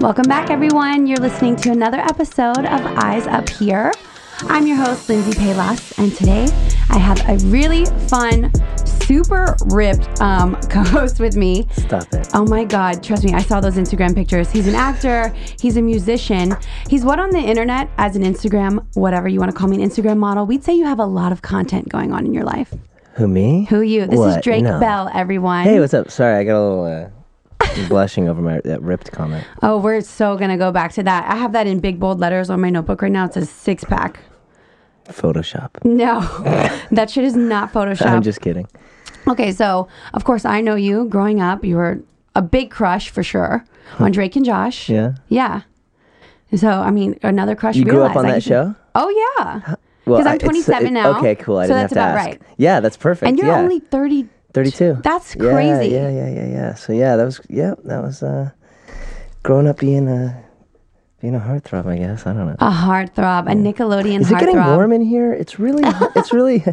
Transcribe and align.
Welcome 0.00 0.26
back, 0.28 0.50
everyone. 0.50 1.06
You're 1.06 1.18
listening 1.18 1.56
to 1.56 1.70
another 1.70 1.98
episode 1.98 2.58
of 2.58 2.80
Eyes 2.98 3.26
Up 3.26 3.48
Here. 3.48 3.92
I'm 4.42 4.66
your 4.66 4.76
host, 4.76 5.08
Lindsey 5.08 5.32
Pelas, 5.38 5.98
and 5.98 6.14
today 6.14 6.44
I 6.90 6.98
have 6.98 7.18
a 7.28 7.38
really 7.46 7.86
fun, 8.08 8.52
super 8.84 9.56
ripped 9.66 10.20
um, 10.20 10.54
co 10.70 10.82
host 10.82 11.18
with 11.20 11.36
me. 11.36 11.66
Stop 11.72 12.12
it. 12.12 12.28
Oh 12.34 12.44
my 12.44 12.64
God, 12.64 13.02
trust 13.02 13.24
me, 13.24 13.32
I 13.32 13.40
saw 13.40 13.60
those 13.60 13.76
Instagram 13.76 14.14
pictures. 14.14 14.50
He's 14.50 14.68
an 14.68 14.74
actor, 14.74 15.34
he's 15.60 15.76
a 15.76 15.82
musician. 15.82 16.56
He's 16.88 17.04
what 17.04 17.18
on 17.18 17.30
the 17.30 17.40
internet 17.40 17.88
as 17.98 18.16
an 18.16 18.22
Instagram, 18.22 18.84
whatever 18.94 19.28
you 19.28 19.38
want 19.40 19.50
to 19.50 19.56
call 19.56 19.68
me, 19.68 19.82
an 19.82 19.88
Instagram 19.88 20.18
model. 20.18 20.44
We'd 20.46 20.62
say 20.64 20.74
you 20.74 20.84
have 20.84 20.98
a 21.00 21.06
lot 21.06 21.32
of 21.32 21.42
content 21.42 21.88
going 21.88 22.12
on 22.12 22.26
in 22.26 22.34
your 22.34 22.44
life. 22.44 22.72
Who 23.14 23.28
me? 23.28 23.64
Who 23.70 23.80
you? 23.80 24.02
This 24.06 24.14
is 24.14 24.18
What? 24.18 24.44
Drake 24.44 24.64
No. 24.64 24.78
Bell, 24.78 25.10
everyone. 25.14 25.64
Hey, 25.64 25.80
what's 25.80 25.94
up? 25.94 26.10
Sorry, 26.10 26.34
I 26.36 26.44
got 26.44 26.58
a 26.58 26.62
little 26.62 26.84
uh, 26.84 27.08
blushing 27.88 28.28
over 28.28 28.40
my 28.40 28.60
that 28.64 28.82
ripped 28.82 29.12
comment. 29.12 29.44
Oh, 29.62 29.78
we're 29.78 30.00
so 30.00 30.36
gonna 30.36 30.56
go 30.58 30.72
back 30.72 30.92
to 30.94 31.02
that. 31.02 31.30
I 31.30 31.36
have 31.36 31.52
that 31.52 31.66
in 31.66 31.80
big 31.80 31.98
bold 32.00 32.18
letters 32.20 32.50
on 32.50 32.60
my 32.60 32.70
notebook 32.70 33.02
right 33.02 33.12
now. 33.12 33.26
It 33.26 33.34
says 33.34 33.50
six 33.50 33.84
pack. 33.84 34.20
Photoshop. 35.08 35.84
No, 35.84 36.20
that 36.90 37.10
shit 37.10 37.24
is 37.24 37.36
not 37.36 37.72
Photoshop. 37.72 38.06
I'm 38.06 38.22
just 38.22 38.40
kidding. 38.40 38.66
okay, 39.28 39.52
so 39.52 39.88
of 40.14 40.24
course 40.24 40.44
I 40.44 40.60
know 40.60 40.74
you. 40.74 41.04
Growing 41.06 41.40
up, 41.40 41.64
you 41.64 41.76
were 41.76 42.00
a 42.34 42.42
big 42.42 42.70
crush 42.70 43.08
for 43.10 43.22
sure 43.22 43.64
on 43.98 44.10
Drake 44.12 44.34
and 44.36 44.44
Josh. 44.44 44.88
Yeah. 44.88 45.14
Yeah. 45.28 45.62
So 46.56 46.68
I 46.68 46.90
mean, 46.90 47.18
another 47.22 47.54
crush. 47.54 47.76
You 47.76 47.84
grew 47.84 48.02
up 48.02 48.16
on 48.16 48.26
I 48.26 48.32
that 48.32 48.42
show? 48.42 48.74
Oh 48.94 49.08
yeah. 49.38 49.74
Well, 50.06 50.18
Because 50.18 50.26
I- 50.26 50.30
I'm 50.32 50.36
uh, 50.36 50.38
27 50.38 50.86
it- 50.86 50.90
now. 50.92 51.18
Okay, 51.18 51.34
cool. 51.34 51.58
I 51.58 51.64
so 51.66 51.74
didn't 51.74 51.80
that's 51.82 51.94
have 51.94 52.14
to 52.14 52.14
about 52.14 52.18
ask. 52.18 52.26
right. 52.26 52.42
Yeah, 52.58 52.80
that's 52.80 52.96
perfect. 52.96 53.28
And 53.28 53.38
you're 53.38 53.48
yeah. 53.48 53.58
only 53.58 53.80
30. 53.80 54.28
32. 54.56 54.98
That's 55.02 55.34
crazy. 55.34 55.92
Yeah, 55.94 56.08
yeah, 56.08 56.28
yeah, 56.28 56.46
yeah. 56.46 56.74
So 56.74 56.92
yeah, 56.92 57.16
that 57.16 57.24
was 57.24 57.40
yeah, 57.48 57.74
that 57.84 58.02
was 58.02 58.22
uh 58.22 58.50
growing 59.42 59.68
up 59.68 59.78
being 59.78 60.08
a 60.08 60.42
being 61.20 61.34
a 61.34 61.38
heartthrob, 61.40 61.86
I 61.86 61.98
guess. 61.98 62.26
I 62.26 62.32
don't 62.32 62.46
know. 62.46 62.56
A 62.58 62.70
heartthrob, 62.70 63.50
a 63.50 63.54
Nickelodeon 63.54 64.20
Is 64.20 64.30
it 64.30 64.38
getting 64.38 64.56
heartthrob. 64.56 64.76
warm 64.76 64.92
in 64.92 65.02
here? 65.02 65.32
It's 65.32 65.58
really 65.58 65.82
it's 66.16 66.32
really 66.32 66.64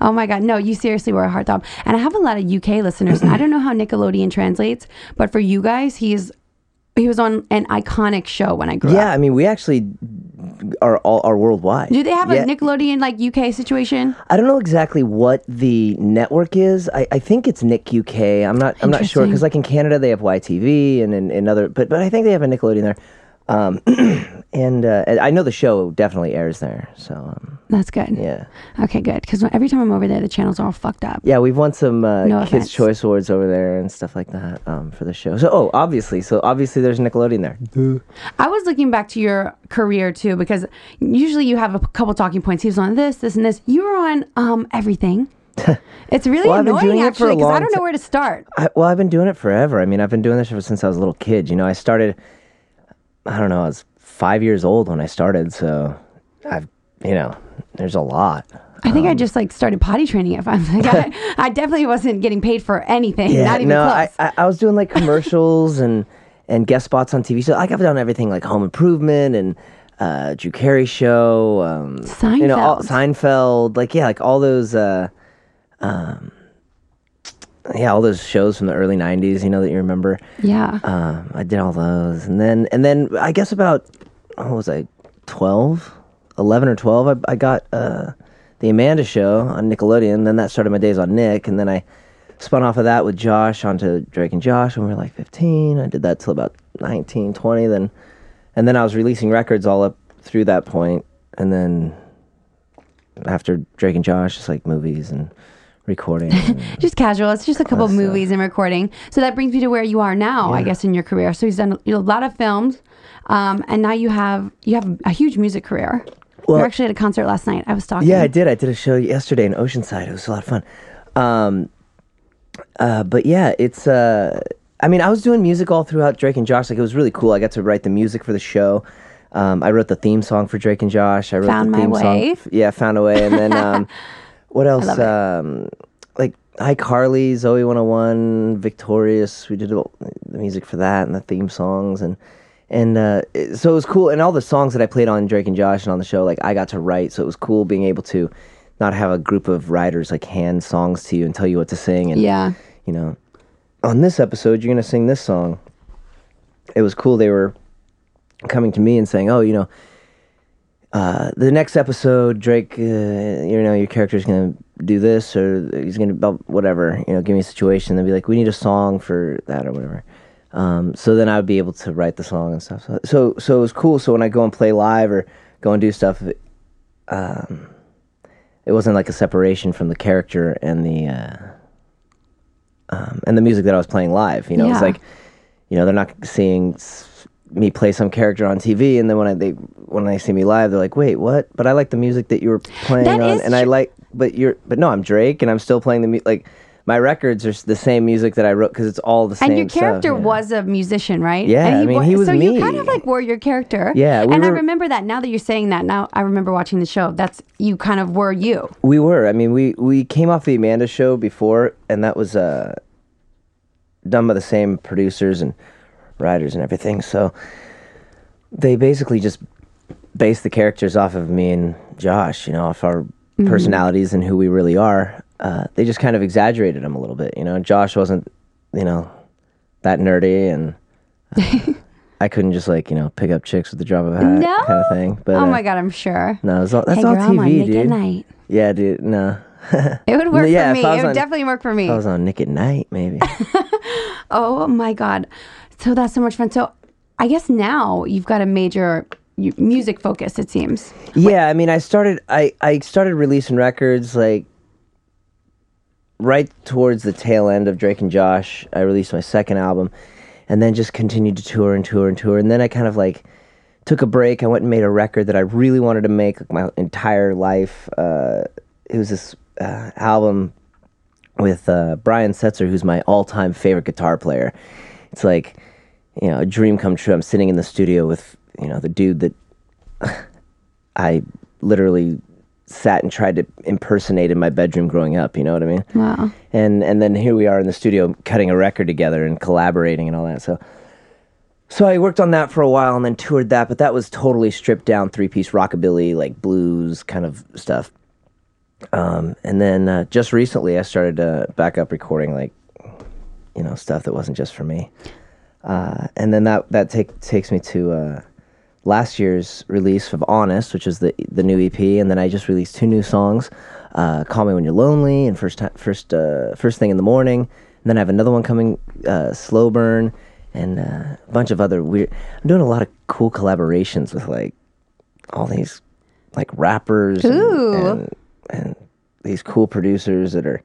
Oh 0.00 0.12
my 0.12 0.26
God. 0.26 0.42
No, 0.42 0.56
you 0.56 0.74
seriously 0.74 1.12
were 1.12 1.24
a 1.24 1.30
heartthrob. 1.30 1.64
And 1.84 1.96
I 1.96 2.00
have 2.00 2.14
a 2.14 2.18
lot 2.18 2.36
of 2.36 2.50
UK 2.50 2.82
listeners. 2.82 3.22
I 3.22 3.36
don't 3.36 3.50
know 3.50 3.60
how 3.60 3.72
Nickelodeon 3.72 4.30
translates, 4.30 4.86
but 5.16 5.30
for 5.30 5.38
you 5.38 5.62
guys, 5.62 5.96
he's 5.96 6.32
he 6.96 7.06
was 7.08 7.18
on 7.18 7.46
an 7.50 7.66
iconic 7.66 8.26
show 8.26 8.54
when 8.54 8.68
I 8.70 8.76
grew 8.76 8.90
Yeah, 8.92 8.98
up. 8.98 9.02
Yeah, 9.04 9.12
I 9.12 9.16
mean, 9.18 9.34
we 9.34 9.46
actually 9.46 9.80
are 10.82 10.98
all 10.98 11.20
are 11.24 11.36
worldwide. 11.36 11.88
Do 11.90 12.02
they 12.02 12.10
have 12.12 12.32
Yeah. 12.32 12.42
a 12.42 12.46
Nickelodeon 12.46 13.00
like 13.00 13.20
UK 13.20 13.52
situation? 13.54 14.14
I 14.30 14.36
don't 14.36 14.46
know 14.46 14.58
exactly 14.58 15.02
what 15.02 15.44
the 15.48 15.96
network 15.98 16.56
is. 16.56 16.90
I, 16.94 17.06
I 17.12 17.18
think 17.18 17.46
it's 17.46 17.62
Nick 17.62 17.92
UK. 17.94 18.44
I'm 18.48 18.56
not. 18.56 18.76
I'm 18.82 18.90
not 18.90 19.06
sure 19.06 19.26
because 19.26 19.42
like 19.42 19.54
in 19.54 19.62
Canada 19.62 19.98
they 19.98 20.10
have 20.10 20.20
YTV 20.20 21.02
and 21.02 21.14
in, 21.14 21.30
in 21.30 21.48
other, 21.48 21.68
but 21.68 21.88
but 21.88 22.00
I 22.00 22.08
think 22.10 22.24
they 22.24 22.32
have 22.32 22.42
a 22.42 22.46
Nickelodeon 22.46 22.82
there. 22.82 22.96
Um, 23.46 23.80
and, 24.54 24.84
uh, 24.86 25.04
I 25.20 25.30
know 25.30 25.42
the 25.42 25.52
show 25.52 25.90
definitely 25.90 26.34
airs 26.34 26.60
there. 26.60 26.88
So 26.96 27.14
um, 27.14 27.58
That's 27.68 27.90
good. 27.90 28.08
yeah, 28.16 28.46
Okay, 28.82 29.00
good. 29.02 29.20
Because 29.20 29.44
every 29.52 29.68
time 29.68 29.80
I'm 29.80 29.92
over 29.92 30.08
there, 30.08 30.20
the 30.20 30.28
channels 30.28 30.58
are 30.58 30.64
all 30.66 30.72
fucked 30.72 31.04
up. 31.04 31.20
yeah. 31.24 31.38
We've 31.38 31.56
won 31.56 31.72
some 31.74 32.04
uh, 32.04 32.24
No 32.24 32.38
Kids 32.40 32.48
offense. 32.52 32.72
Choice 32.72 33.04
Awards 33.04 33.28
over 33.28 33.46
there 33.46 33.78
and 33.78 33.92
stuff 33.92 34.16
like 34.16 34.28
that 34.28 34.66
um, 34.66 34.90
for 34.92 35.04
the 35.04 35.12
show. 35.12 35.36
So 35.36 35.50
oh, 35.52 35.70
obviously, 35.74 36.22
so 36.22 36.40
obviously 36.42 36.80
there's 36.80 36.98
Nickelodeon 36.98 37.42
there. 37.42 38.02
I 38.38 38.48
was 38.48 38.64
looking 38.64 38.90
back 38.90 39.08
to 39.08 39.20
your 39.20 39.54
career 39.68 40.10
too, 40.10 40.36
because 40.36 40.64
usually 41.00 41.44
you 41.44 41.56
have 41.58 41.74
a 41.74 41.80
couple 41.80 42.14
talking 42.14 42.40
points. 42.40 42.62
He 42.62 42.68
was 42.68 42.78
on 42.78 42.94
this, 42.94 43.16
this, 43.16 43.36
and 43.36 43.44
this. 43.44 43.60
You 43.66 43.84
were 43.84 43.96
on 43.96 44.24
um 44.36 44.66
everything. 44.72 45.28
It's 46.10 46.26
really 46.28 46.48
Well, 46.48 46.60
annoying 46.60 46.84
doing 46.84 46.98
it 46.98 47.00
for 47.00 47.06
a 47.06 47.08
actually 47.08 47.36
because 47.36 47.50
I 47.50 47.58
don't 47.58 47.74
know 47.74 47.80
where 47.82 47.90
to 47.90 47.98
start. 47.98 48.46
I, 48.56 48.68
well, 48.76 48.86
I've 48.88 48.98
been 48.98 49.08
doing 49.08 49.26
it 49.26 49.36
forever. 49.36 49.80
I 49.80 49.86
mean, 49.86 50.00
I've 50.00 50.10
been 50.10 50.22
doing 50.22 50.36
this 50.36 50.52
ever 50.52 50.60
since 50.60 50.84
I 50.84 50.88
was 50.88 50.96
a 50.96 51.00
little 51.00 51.14
kid. 51.14 51.50
You 51.50 51.56
know, 51.56 51.66
I 51.66 51.72
started. 51.72 52.14
I 53.26 53.38
don't 53.38 53.48
know. 53.48 53.62
I 53.62 53.66
was 53.66 53.84
five 53.98 54.42
years 54.42 54.64
old 54.64 54.88
when 54.88 55.00
I 55.00 55.06
started, 55.06 55.52
so 55.52 55.98
I've 56.48 56.68
you 57.04 57.14
know, 57.14 57.36
there's 57.74 57.94
a 57.94 58.00
lot. 58.00 58.46
I 58.82 58.90
think 58.90 59.06
Um, 59.06 59.12
I 59.12 59.14
just 59.14 59.34
like 59.34 59.50
started 59.52 59.80
potty 59.80 60.06
training 60.06 60.36
at 60.36 60.46
I'm 60.46 60.64
like 60.82 60.86
I, 60.86 61.12
I 61.38 61.48
definitely 61.50 61.86
wasn't 61.86 62.20
getting 62.20 62.40
paid 62.40 62.62
for 62.62 62.82
anything. 62.82 63.42
not 63.42 63.60
even 63.60 63.68
no, 63.68 63.84
close. 63.84 64.14
I, 64.18 64.26
I 64.26 64.32
I 64.38 64.46
was 64.46 64.58
doing 64.58 64.74
like 64.74 64.90
commercials 64.90 65.78
and 65.78 66.04
and 66.48 66.66
guest 66.66 66.84
spots 66.84 67.14
on 67.14 67.22
TV. 67.22 67.42
So 67.42 67.52
like 67.54 67.70
I've 67.70 67.80
done 67.80 67.98
everything 67.98 68.28
like 68.28 68.44
Home 68.44 68.62
Improvement 68.62 69.34
and 69.34 69.56
uh, 70.00 70.34
Drew 70.34 70.50
Carey 70.50 70.86
show, 70.86 71.62
um, 71.62 71.98
you 72.36 72.46
know, 72.46 72.58
all, 72.58 72.82
Seinfeld, 72.82 73.76
like 73.76 73.94
yeah, 73.94 74.04
like 74.04 74.20
all 74.20 74.40
those, 74.40 74.74
uh, 74.74 75.08
um, 75.80 76.32
yeah, 77.74 77.92
all 77.92 78.00
those 78.02 78.22
shows 78.26 78.58
from 78.58 78.66
the 78.66 78.74
early 78.74 78.96
'90s. 78.96 79.42
You 79.42 79.50
know 79.50 79.60
that 79.62 79.70
you 79.70 79.76
remember. 79.76 80.18
yeah. 80.42 80.80
Um, 80.84 81.30
I 81.34 81.42
did 81.42 81.58
all 81.58 81.72
those, 81.72 82.26
and 82.26 82.40
then 82.40 82.68
and 82.72 82.84
then 82.84 83.16
I 83.18 83.32
guess 83.32 83.52
about 83.52 83.86
what 84.36 84.50
was 84.50 84.68
I, 84.68 84.86
12, 85.26 85.92
11 86.38 86.68
or 86.68 86.76
twelve? 86.76 87.08
I, 87.08 87.32
I 87.32 87.36
got 87.36 87.64
uh, 87.72 88.12
the 88.58 88.68
Amanda 88.68 89.04
Show 89.04 89.40
on 89.40 89.70
Nickelodeon. 89.70 90.24
Then 90.24 90.36
that 90.36 90.50
started 90.50 90.70
my 90.70 90.78
days 90.78 90.98
on 90.98 91.14
Nick, 91.14 91.48
and 91.48 91.58
then 91.58 91.68
I 91.68 91.82
spun 92.38 92.62
off 92.62 92.76
of 92.76 92.84
that 92.84 93.04
with 93.04 93.16
Josh 93.16 93.64
onto 93.64 94.00
Drake 94.10 94.32
and 94.32 94.42
Josh 94.42 94.76
when 94.76 94.86
we 94.86 94.92
were 94.94 95.00
like 95.00 95.14
fifteen. 95.14 95.78
I 95.78 95.86
did 95.86 96.02
that 96.02 96.18
till 96.20 96.32
about 96.32 96.54
19, 96.80 97.32
20. 97.32 97.66
Then 97.68 97.90
and 98.56 98.68
then 98.68 98.76
I 98.76 98.82
was 98.84 98.94
releasing 98.94 99.30
records 99.30 99.66
all 99.66 99.82
up 99.82 99.96
through 100.20 100.44
that 100.46 100.66
point, 100.66 101.04
and 101.38 101.52
then 101.52 101.94
after 103.26 103.58
Drake 103.76 103.96
and 103.96 104.04
Josh, 104.04 104.36
just 104.36 104.48
like 104.48 104.66
movies 104.66 105.10
and 105.10 105.30
recording. 105.86 106.30
just 106.78 106.96
casual. 106.96 107.30
It's 107.30 107.44
just 107.46 107.60
a 107.60 107.64
couple 107.64 107.84
of 107.84 107.92
movies 107.92 108.30
and 108.30 108.40
recording. 108.40 108.90
So 109.10 109.20
that 109.20 109.34
brings 109.34 109.52
me 109.54 109.60
to 109.60 109.68
where 109.68 109.82
you 109.82 110.00
are 110.00 110.14
now, 110.14 110.52
I 110.52 110.62
guess, 110.62 110.84
in 110.84 110.94
your 110.94 111.02
career. 111.02 111.32
So 111.32 111.46
he's 111.46 111.56
done 111.56 111.78
a 111.86 111.98
lot 111.98 112.22
of 112.22 112.36
films, 112.36 112.82
um, 113.26 113.64
and 113.68 113.82
now 113.82 113.92
you 113.92 114.08
have 114.10 114.50
you 114.64 114.74
have 114.74 115.00
a 115.04 115.10
huge 115.10 115.36
music 115.36 115.64
career. 115.64 116.04
Well- 116.46 116.58
You're 116.58 116.66
actually 116.66 116.86
at 116.86 116.90
a 116.90 116.94
concert 116.94 117.26
last 117.26 117.46
night. 117.46 117.64
I 117.66 117.74
was 117.74 117.86
talking. 117.86 118.08
Yeah, 118.08 118.22
I 118.22 118.26
did. 118.26 118.48
I 118.48 118.54
did 118.54 118.68
a 118.68 118.74
show 118.74 118.96
yesterday 118.96 119.46
in 119.46 119.54
Oceanside. 119.54 120.08
It 120.08 120.12
was 120.12 120.26
a 120.28 120.30
lot 120.32 120.38
of 120.40 120.44
fun. 120.44 120.62
Um, 121.16 121.68
uh, 122.78 123.02
but 123.04 123.26
yeah, 123.26 123.54
it's. 123.58 123.86
Uh, 123.86 124.40
I 124.80 124.88
mean, 124.88 125.00
I 125.00 125.08
was 125.08 125.22
doing 125.22 125.40
music 125.40 125.70
all 125.70 125.84
throughout 125.84 126.18
Drake 126.18 126.36
and 126.36 126.46
Josh. 126.46 126.68
Like 126.68 126.78
it 126.78 126.82
was 126.82 126.94
really 126.94 127.10
cool. 127.10 127.32
I 127.32 127.38
got 127.38 127.52
to 127.52 127.62
write 127.62 127.82
the 127.84 127.90
music 127.90 128.24
for 128.24 128.32
the 128.32 128.38
show. 128.38 128.84
Um, 129.32 129.62
I 129.62 129.70
wrote 129.70 129.88
the 129.88 129.96
theme 129.96 130.22
song 130.22 130.46
for 130.46 130.58
Drake 130.58 130.82
and 130.82 130.90
Josh. 130.90 131.32
I 131.32 131.38
wrote 131.38 131.46
Found 131.46 131.68
the 131.68 131.78
My 131.78 131.80
theme 131.80 131.90
Way. 131.90 132.34
song. 132.34 132.48
Yeah, 132.52 132.70
found 132.70 132.98
a 132.98 133.02
way. 133.02 133.24
And 133.24 133.34
then 133.34 133.52
um, 133.54 133.88
what 134.54 134.66
else? 134.66 134.86
Um, 134.98 135.68
like 136.16 136.34
Hi 136.60 136.74
Carly, 136.76 137.34
Zoey 137.34 137.66
101, 137.66 138.58
Victorious. 138.58 139.48
We 139.48 139.56
did 139.56 139.72
all 139.72 139.90
the 140.28 140.38
music 140.38 140.64
for 140.64 140.76
that 140.76 141.06
and 141.06 141.14
the 141.14 141.20
theme 141.20 141.48
songs 141.48 142.00
and 142.00 142.16
and 142.70 142.96
uh, 142.96 143.22
it- 143.34 143.56
so 143.56 143.70
it 143.72 143.74
was 143.74 143.84
cool. 143.84 144.08
And 144.10 144.22
all 144.22 144.32
the 144.32 144.40
songs 144.40 144.72
that 144.72 144.80
I 144.82 144.86
played 144.86 145.08
on 145.08 145.26
Drake 145.26 145.46
and 145.48 145.56
Josh 145.56 145.82
and 145.84 145.92
on 145.92 145.98
the 145.98 146.04
show, 146.04 146.24
like 146.24 146.38
I 146.44 146.54
got 146.54 146.68
to 146.68 146.78
write. 146.78 147.12
So 147.12 147.22
it 147.22 147.26
was 147.26 147.36
cool 147.36 147.64
being 147.64 147.84
able 147.84 148.02
to 148.04 148.30
not 148.80 148.94
have 148.94 149.10
a 149.10 149.18
group 149.18 149.48
of 149.48 149.70
writers 149.70 150.10
like 150.10 150.24
hand 150.24 150.62
songs 150.64 151.04
to 151.04 151.16
you 151.16 151.24
and 151.26 151.34
tell 151.34 151.46
you 151.46 151.58
what 151.58 151.68
to 151.68 151.76
sing. 151.76 152.10
And 152.12 152.20
Yeah. 152.20 152.52
you 152.86 152.92
know, 152.92 153.16
on 153.82 154.00
this 154.00 154.18
episode, 154.20 154.62
you're 154.62 154.72
going 154.72 154.82
to 154.82 154.88
sing 154.88 155.06
this 155.08 155.20
song. 155.20 155.58
It 156.74 156.82
was 156.82 156.94
cool. 156.94 157.16
They 157.16 157.28
were 157.30 157.54
coming 158.48 158.72
to 158.72 158.80
me 158.80 158.98
and 158.98 159.08
saying, 159.08 159.30
oh, 159.30 159.40
you 159.40 159.52
know, 159.52 159.68
uh, 160.94 161.32
the 161.36 161.50
next 161.50 161.76
episode, 161.76 162.38
Drake, 162.38 162.74
uh, 162.78 162.82
you 162.82 163.60
know, 163.60 163.74
your 163.74 163.88
character's 163.88 164.24
going 164.24 164.54
to 164.54 164.84
do 164.84 165.00
this 165.00 165.34
or 165.34 165.68
he's 165.82 165.98
going 165.98 166.20
to, 166.20 166.30
whatever, 166.46 167.02
you 167.08 167.14
know, 167.14 167.20
give 167.20 167.34
me 167.34 167.40
a 167.40 167.44
situation. 167.44 167.96
They'd 167.96 168.06
be 168.06 168.12
like, 168.12 168.28
we 168.28 168.36
need 168.36 168.46
a 168.46 168.52
song 168.52 169.00
for 169.00 169.40
that 169.46 169.66
or 169.66 169.72
whatever. 169.72 170.04
Um, 170.52 170.94
so 170.94 171.16
then 171.16 171.28
I 171.28 171.34
would 171.34 171.46
be 171.46 171.58
able 171.58 171.72
to 171.72 171.92
write 171.92 172.14
the 172.14 172.22
song 172.22 172.52
and 172.52 172.62
stuff. 172.62 172.84
So, 172.84 173.00
so, 173.04 173.34
so 173.40 173.58
it 173.58 173.60
was 173.60 173.72
cool. 173.72 173.98
So 173.98 174.12
when 174.12 174.22
I 174.22 174.28
go 174.28 174.44
and 174.44 174.52
play 174.52 174.70
live 174.70 175.10
or 175.10 175.26
go 175.62 175.72
and 175.72 175.80
do 175.80 175.90
stuff, 175.90 176.22
um, 177.08 177.68
it 178.64 178.70
wasn't 178.70 178.94
like 178.94 179.08
a 179.08 179.12
separation 179.12 179.72
from 179.72 179.88
the 179.88 179.96
character 179.96 180.56
and 180.62 180.86
the, 180.86 181.08
uh, 181.08 181.36
um, 182.90 183.20
and 183.26 183.36
the 183.36 183.42
music 183.42 183.64
that 183.64 183.74
I 183.74 183.78
was 183.78 183.88
playing 183.88 184.12
live. 184.12 184.48
You 184.48 184.58
know, 184.58 184.70
it's 184.70 184.80
like, 184.80 185.00
you 185.70 185.76
know, 185.76 185.86
they're 185.86 185.92
not 185.92 186.12
seeing 186.22 186.78
me 187.54 187.70
play 187.70 187.92
some 187.92 188.10
character 188.10 188.44
on 188.46 188.58
TV, 188.58 188.98
and 188.98 189.08
then 189.08 189.16
when 189.16 189.26
I, 189.28 189.34
they 189.34 189.50
when 189.50 190.04
they 190.04 190.18
see 190.18 190.32
me 190.32 190.44
live, 190.44 190.70
they're 190.70 190.80
like, 190.80 190.96
"Wait, 190.96 191.16
what?" 191.16 191.48
But 191.56 191.66
I 191.66 191.72
like 191.72 191.90
the 191.90 191.96
music 191.96 192.28
that 192.28 192.42
you 192.42 192.50
were 192.50 192.58
playing 192.58 193.04
That 193.04 193.20
on, 193.20 193.40
and 193.40 193.54
I 193.54 193.64
like, 193.64 193.92
but 194.12 194.34
you're, 194.34 194.56
but 194.66 194.78
no, 194.78 194.90
I'm 194.90 195.02
Drake, 195.02 195.42
and 195.42 195.50
I'm 195.50 195.58
still 195.58 195.80
playing 195.80 196.02
the 196.02 196.08
music. 196.08 196.26
like. 196.26 196.48
My 196.86 196.98
records 196.98 197.46
are 197.46 197.52
the 197.54 197.76
same 197.76 198.04
music 198.04 198.34
that 198.34 198.44
I 198.44 198.52
wrote 198.52 198.70
because 198.70 198.86
it's 198.86 198.98
all 198.98 199.26
the 199.26 199.36
same. 199.36 199.52
And 199.52 199.58
your 199.58 199.68
stuff, 199.70 199.80
character 199.80 200.08
yeah. 200.08 200.18
was 200.18 200.52
a 200.52 200.62
musician, 200.64 201.22
right? 201.22 201.48
Yeah, 201.48 201.66
And 201.66 201.76
I 201.76 201.84
mean, 201.86 202.02
he 202.02 202.14
was 202.14 202.26
so 202.26 202.34
you 202.34 202.60
kind 202.60 202.76
of 202.76 202.86
like 202.86 203.06
were 203.06 203.22
your 203.22 203.38
character. 203.38 203.90
Yeah, 203.94 204.26
we 204.26 204.34
and 204.34 204.44
I 204.44 204.48
remember 204.48 204.86
that 204.86 205.02
now 205.02 205.18
that 205.18 205.28
you're 205.28 205.38
saying 205.38 205.70
that. 205.70 205.86
Now 205.86 206.10
I 206.12 206.20
remember 206.20 206.52
watching 206.52 206.80
the 206.80 206.86
show. 206.86 207.10
That's 207.10 207.42
you 207.56 207.78
kind 207.78 208.00
of 208.00 208.10
were 208.10 208.32
you. 208.32 208.68
We 208.82 208.98
were. 208.98 209.26
I 209.26 209.32
mean, 209.32 209.54
we 209.54 209.74
we 209.78 210.04
came 210.04 210.28
off 210.28 210.44
the 210.44 210.56
Amanda 210.56 210.86
show 210.86 211.16
before, 211.16 211.74
and 211.88 212.04
that 212.04 212.18
was 212.18 212.36
uh, 212.36 212.74
done 214.06 214.26
by 214.26 214.34
the 214.34 214.42
same 214.42 214.76
producers 214.76 215.40
and 215.40 215.54
writers 216.18 216.54
and 216.54 216.62
everything. 216.62 217.02
So 217.02 217.32
they 218.52 218.76
basically 218.76 219.20
just 219.20 219.38
based 220.16 220.42
the 220.42 220.50
characters 220.50 220.96
off 220.96 221.14
of 221.14 221.28
me 221.28 221.50
and 221.50 221.74
Josh. 221.96 222.46
You 222.46 222.52
know, 222.52 222.66
off 222.66 222.84
our 222.84 223.04
personalities 223.46 224.12
and 224.14 224.22
who 224.22 224.36
we 224.36 224.48
really 224.48 224.76
are. 224.76 225.22
Uh, 225.40 225.64
they 225.74 225.84
just 225.84 225.98
kind 225.98 226.14
of 226.16 226.22
exaggerated 226.22 226.82
them 226.82 226.94
a 226.94 227.00
little 227.00 227.16
bit. 227.16 227.34
You 227.36 227.42
know, 227.44 227.58
Josh 227.58 227.96
wasn't, 227.96 228.32
you 228.72 228.84
know, 228.84 229.10
that 229.82 229.98
nerdy 229.98 230.52
and. 230.52 230.74
uh, 231.36 231.72
I 232.20 232.28
couldn't 232.28 232.52
just 232.52 232.68
like 232.68 232.88
you 232.90 232.96
know 232.96 233.10
pick 233.10 233.30
up 233.32 233.44
chicks 233.44 233.70
with 233.70 233.80
the 233.80 233.84
drop 233.84 234.06
of 234.06 234.14
a 234.14 234.16
hat 234.16 234.38
No? 234.38 234.56
kind 234.66 234.78
of 234.78 234.86
thing. 234.96 235.18
But 235.26 235.34
oh 235.34 235.40
uh, 235.40 235.46
my 235.46 235.60
god, 235.62 235.76
I'm 235.76 235.90
sure. 235.90 236.38
no, 236.42 236.62
it's 236.62 236.72
all, 236.72 236.84
that's 236.86 237.00
hey 237.00 237.04
all 237.04 237.14
girl, 237.16 237.28
TV, 237.30 237.66
dude. 237.66 237.88
Night. 237.90 238.24
Yeah, 238.48 238.72
dude. 238.72 239.02
No, 239.02 239.36
It 240.06 240.16
would 240.16 240.32
work 240.32 240.48
Yeah, 240.48 240.68
for 240.72 240.74
me. 240.74 240.80
It 240.80 240.96
would 240.98 241.06
on- 241.06 241.14
definitely 241.14 241.44
work 241.44 241.60
for 241.60 241.74
me. 241.74 241.90
I 241.90 241.94
was 241.96 242.06
on 242.06 242.24
Nick 242.24 242.40
at 242.40 242.48
Night, 242.48 242.86
maybe. 242.90 243.18
Oh 244.30 244.66
my 244.66 244.94
god. 244.94 245.26
So 245.78 245.94
that's 245.94 246.14
so 246.14 246.20
much 246.20 246.36
fun. 246.36 246.50
So 246.50 246.72
I 247.18 247.28
guess 247.28 247.48
now 247.48 248.04
you've 248.04 248.24
got 248.26 248.40
a 248.40 248.46
major 248.46 249.06
music 249.36 250.00
focus. 250.00 250.38
It 250.38 250.50
seems. 250.50 250.92
yeah, 251.14 251.48
I 251.48 251.52
mean, 251.52 251.68
I 251.68 251.78
started. 251.78 252.20
I 252.28 252.52
I 252.60 252.78
started 252.80 253.14
releasing 253.14 253.56
records 253.56 254.16
like 254.16 254.44
right 256.18 256.50
towards 256.64 257.02
the 257.02 257.12
tail 257.12 257.48
end 257.48 257.68
of 257.68 257.78
Drake 257.78 258.00
and 258.00 258.10
Josh. 258.10 258.66
I 258.72 258.80
released 258.80 259.12
my 259.12 259.20
second 259.20 259.58
album, 259.58 259.90
and 260.48 260.62
then 260.62 260.74
just 260.74 260.92
continued 260.92 261.36
to 261.36 261.44
tour 261.44 261.74
and 261.74 261.84
tour 261.84 262.08
and 262.08 262.16
tour. 262.16 262.38
And 262.38 262.50
then 262.50 262.60
I 262.60 262.68
kind 262.68 262.86
of 262.86 262.96
like 262.96 263.24
took 263.84 264.02
a 264.02 264.06
break. 264.06 264.42
I 264.42 264.46
went 264.46 264.62
and 264.62 264.70
made 264.70 264.82
a 264.82 264.90
record 264.90 265.26
that 265.26 265.36
I 265.36 265.40
really 265.40 265.80
wanted 265.80 266.02
to 266.02 266.08
make 266.08 266.40
like 266.40 266.52
my 266.52 266.70
entire 266.76 267.34
life. 267.34 267.88
Uh, 267.98 268.44
it 268.86 268.98
was 268.98 269.08
this 269.08 269.34
uh, 269.60 269.90
album 269.96 270.52
with 271.38 271.68
uh, 271.68 271.96
Brian 271.96 272.32
Setzer, 272.32 272.68
who's 272.68 272.84
my 272.84 273.00
all-time 273.02 273.52
favorite 273.52 273.84
guitar 273.84 274.16
player. 274.16 274.52
It's 275.14 275.22
like 275.22 275.54
you 276.20 276.28
know 276.28 276.40
a 276.40 276.44
dream 276.44 276.76
come 276.76 276.96
true. 276.96 277.14
I'm 277.14 277.22
sitting 277.22 277.48
in 277.48 277.54
the 277.54 277.62
studio 277.62 278.04
with 278.04 278.36
you 278.60 278.66
know 278.66 278.80
the 278.80 278.88
dude 278.88 279.20
that 279.20 279.34
I 280.96 281.22
literally 281.60 282.20
sat 282.66 283.04
and 283.04 283.12
tried 283.12 283.36
to 283.36 283.46
impersonate 283.62 284.32
in 284.32 284.40
my 284.40 284.50
bedroom 284.50 284.88
growing 284.88 285.16
up. 285.16 285.36
You 285.36 285.44
know 285.44 285.52
what 285.52 285.62
I 285.62 285.66
mean? 285.66 285.84
Wow. 285.94 286.32
And 286.52 286.82
and 286.82 287.00
then 287.00 287.14
here 287.14 287.36
we 287.36 287.46
are 287.46 287.60
in 287.60 287.66
the 287.68 287.72
studio 287.72 288.12
cutting 288.24 288.50
a 288.50 288.56
record 288.56 288.88
together 288.88 289.24
and 289.24 289.40
collaborating 289.40 290.08
and 290.08 290.16
all 290.16 290.26
that. 290.26 290.42
So 290.42 290.58
so 291.68 291.86
I 291.86 291.98
worked 291.98 292.18
on 292.18 292.32
that 292.32 292.50
for 292.50 292.60
a 292.60 292.68
while 292.68 292.96
and 292.96 293.04
then 293.04 293.14
toured 293.14 293.50
that, 293.50 293.68
but 293.68 293.78
that 293.78 293.94
was 293.94 294.10
totally 294.10 294.50
stripped 294.50 294.84
down 294.84 295.10
three 295.10 295.28
piece 295.28 295.50
rockabilly, 295.52 296.16
like 296.16 296.42
blues 296.42 297.04
kind 297.04 297.24
of 297.24 297.44
stuff. 297.54 297.92
Um, 298.92 299.36
and 299.44 299.60
then 299.60 299.88
uh, 299.88 300.04
just 300.06 300.32
recently 300.32 300.76
I 300.76 300.82
started 300.82 301.20
uh, 301.20 301.46
back 301.54 301.78
up 301.78 301.92
recording 301.92 302.34
like 302.34 302.52
you 303.56 303.62
know 303.62 303.74
stuff 303.74 304.02
that 304.04 304.14
wasn't 304.14 304.36
just 304.36 304.54
for 304.54 304.64
me. 304.64 304.90
Uh, 305.62 306.08
and 306.16 306.32
then 306.32 306.44
that 306.44 306.70
that 306.70 306.90
take, 306.90 307.18
takes 307.20 307.50
me 307.50 307.58
to 307.58 307.92
uh, 307.92 308.20
last 308.84 309.18
year's 309.18 309.64
release 309.68 310.12
of 310.12 310.24
Honest, 310.28 310.72
which 310.74 310.86
is 310.86 310.98
the 310.98 311.14
the 311.30 311.42
new 311.42 311.64
EP, 311.64 311.78
and 311.78 312.10
then 312.10 312.18
I 312.18 312.28
just 312.28 312.48
released 312.48 312.76
two 312.76 312.86
new 312.86 313.02
songs, 313.02 313.50
uh, 313.94 314.24
"Call 314.24 314.44
Me 314.44 314.54
When 314.54 314.64
You're 314.64 314.74
Lonely" 314.74 315.26
and 315.26 315.38
first 315.38 315.58
time, 315.58 315.70
first 315.74 316.12
uh, 316.12 316.54
first 316.54 316.78
thing 316.78 316.90
in 316.90 316.96
the 316.96 317.02
morning. 317.02 317.40
And 317.40 317.90
then 317.90 317.96
I 317.96 318.00
have 318.00 318.08
another 318.08 318.30
one 318.30 318.42
coming, 318.42 318.78
uh, 319.06 319.32
"Slow 319.32 319.70
Burn," 319.70 320.12
and 320.52 320.78
uh, 320.78 321.16
a 321.26 321.32
bunch 321.32 321.50
of 321.50 321.60
other 321.60 321.82
weird. 321.82 322.10
I'm 322.42 322.48
doing 322.48 322.60
a 322.60 322.68
lot 322.68 322.82
of 322.82 322.88
cool 323.06 323.30
collaborations 323.30 324.12
with 324.12 324.28
like 324.28 324.54
all 325.32 325.46
these 325.46 325.80
like 326.36 326.50
rappers 326.54 327.24
and, 327.24 327.40
and 327.74 328.14
and 328.50 328.76
these 329.22 329.42
cool 329.42 329.66
producers 329.66 330.32
that 330.32 330.46
are 330.46 330.62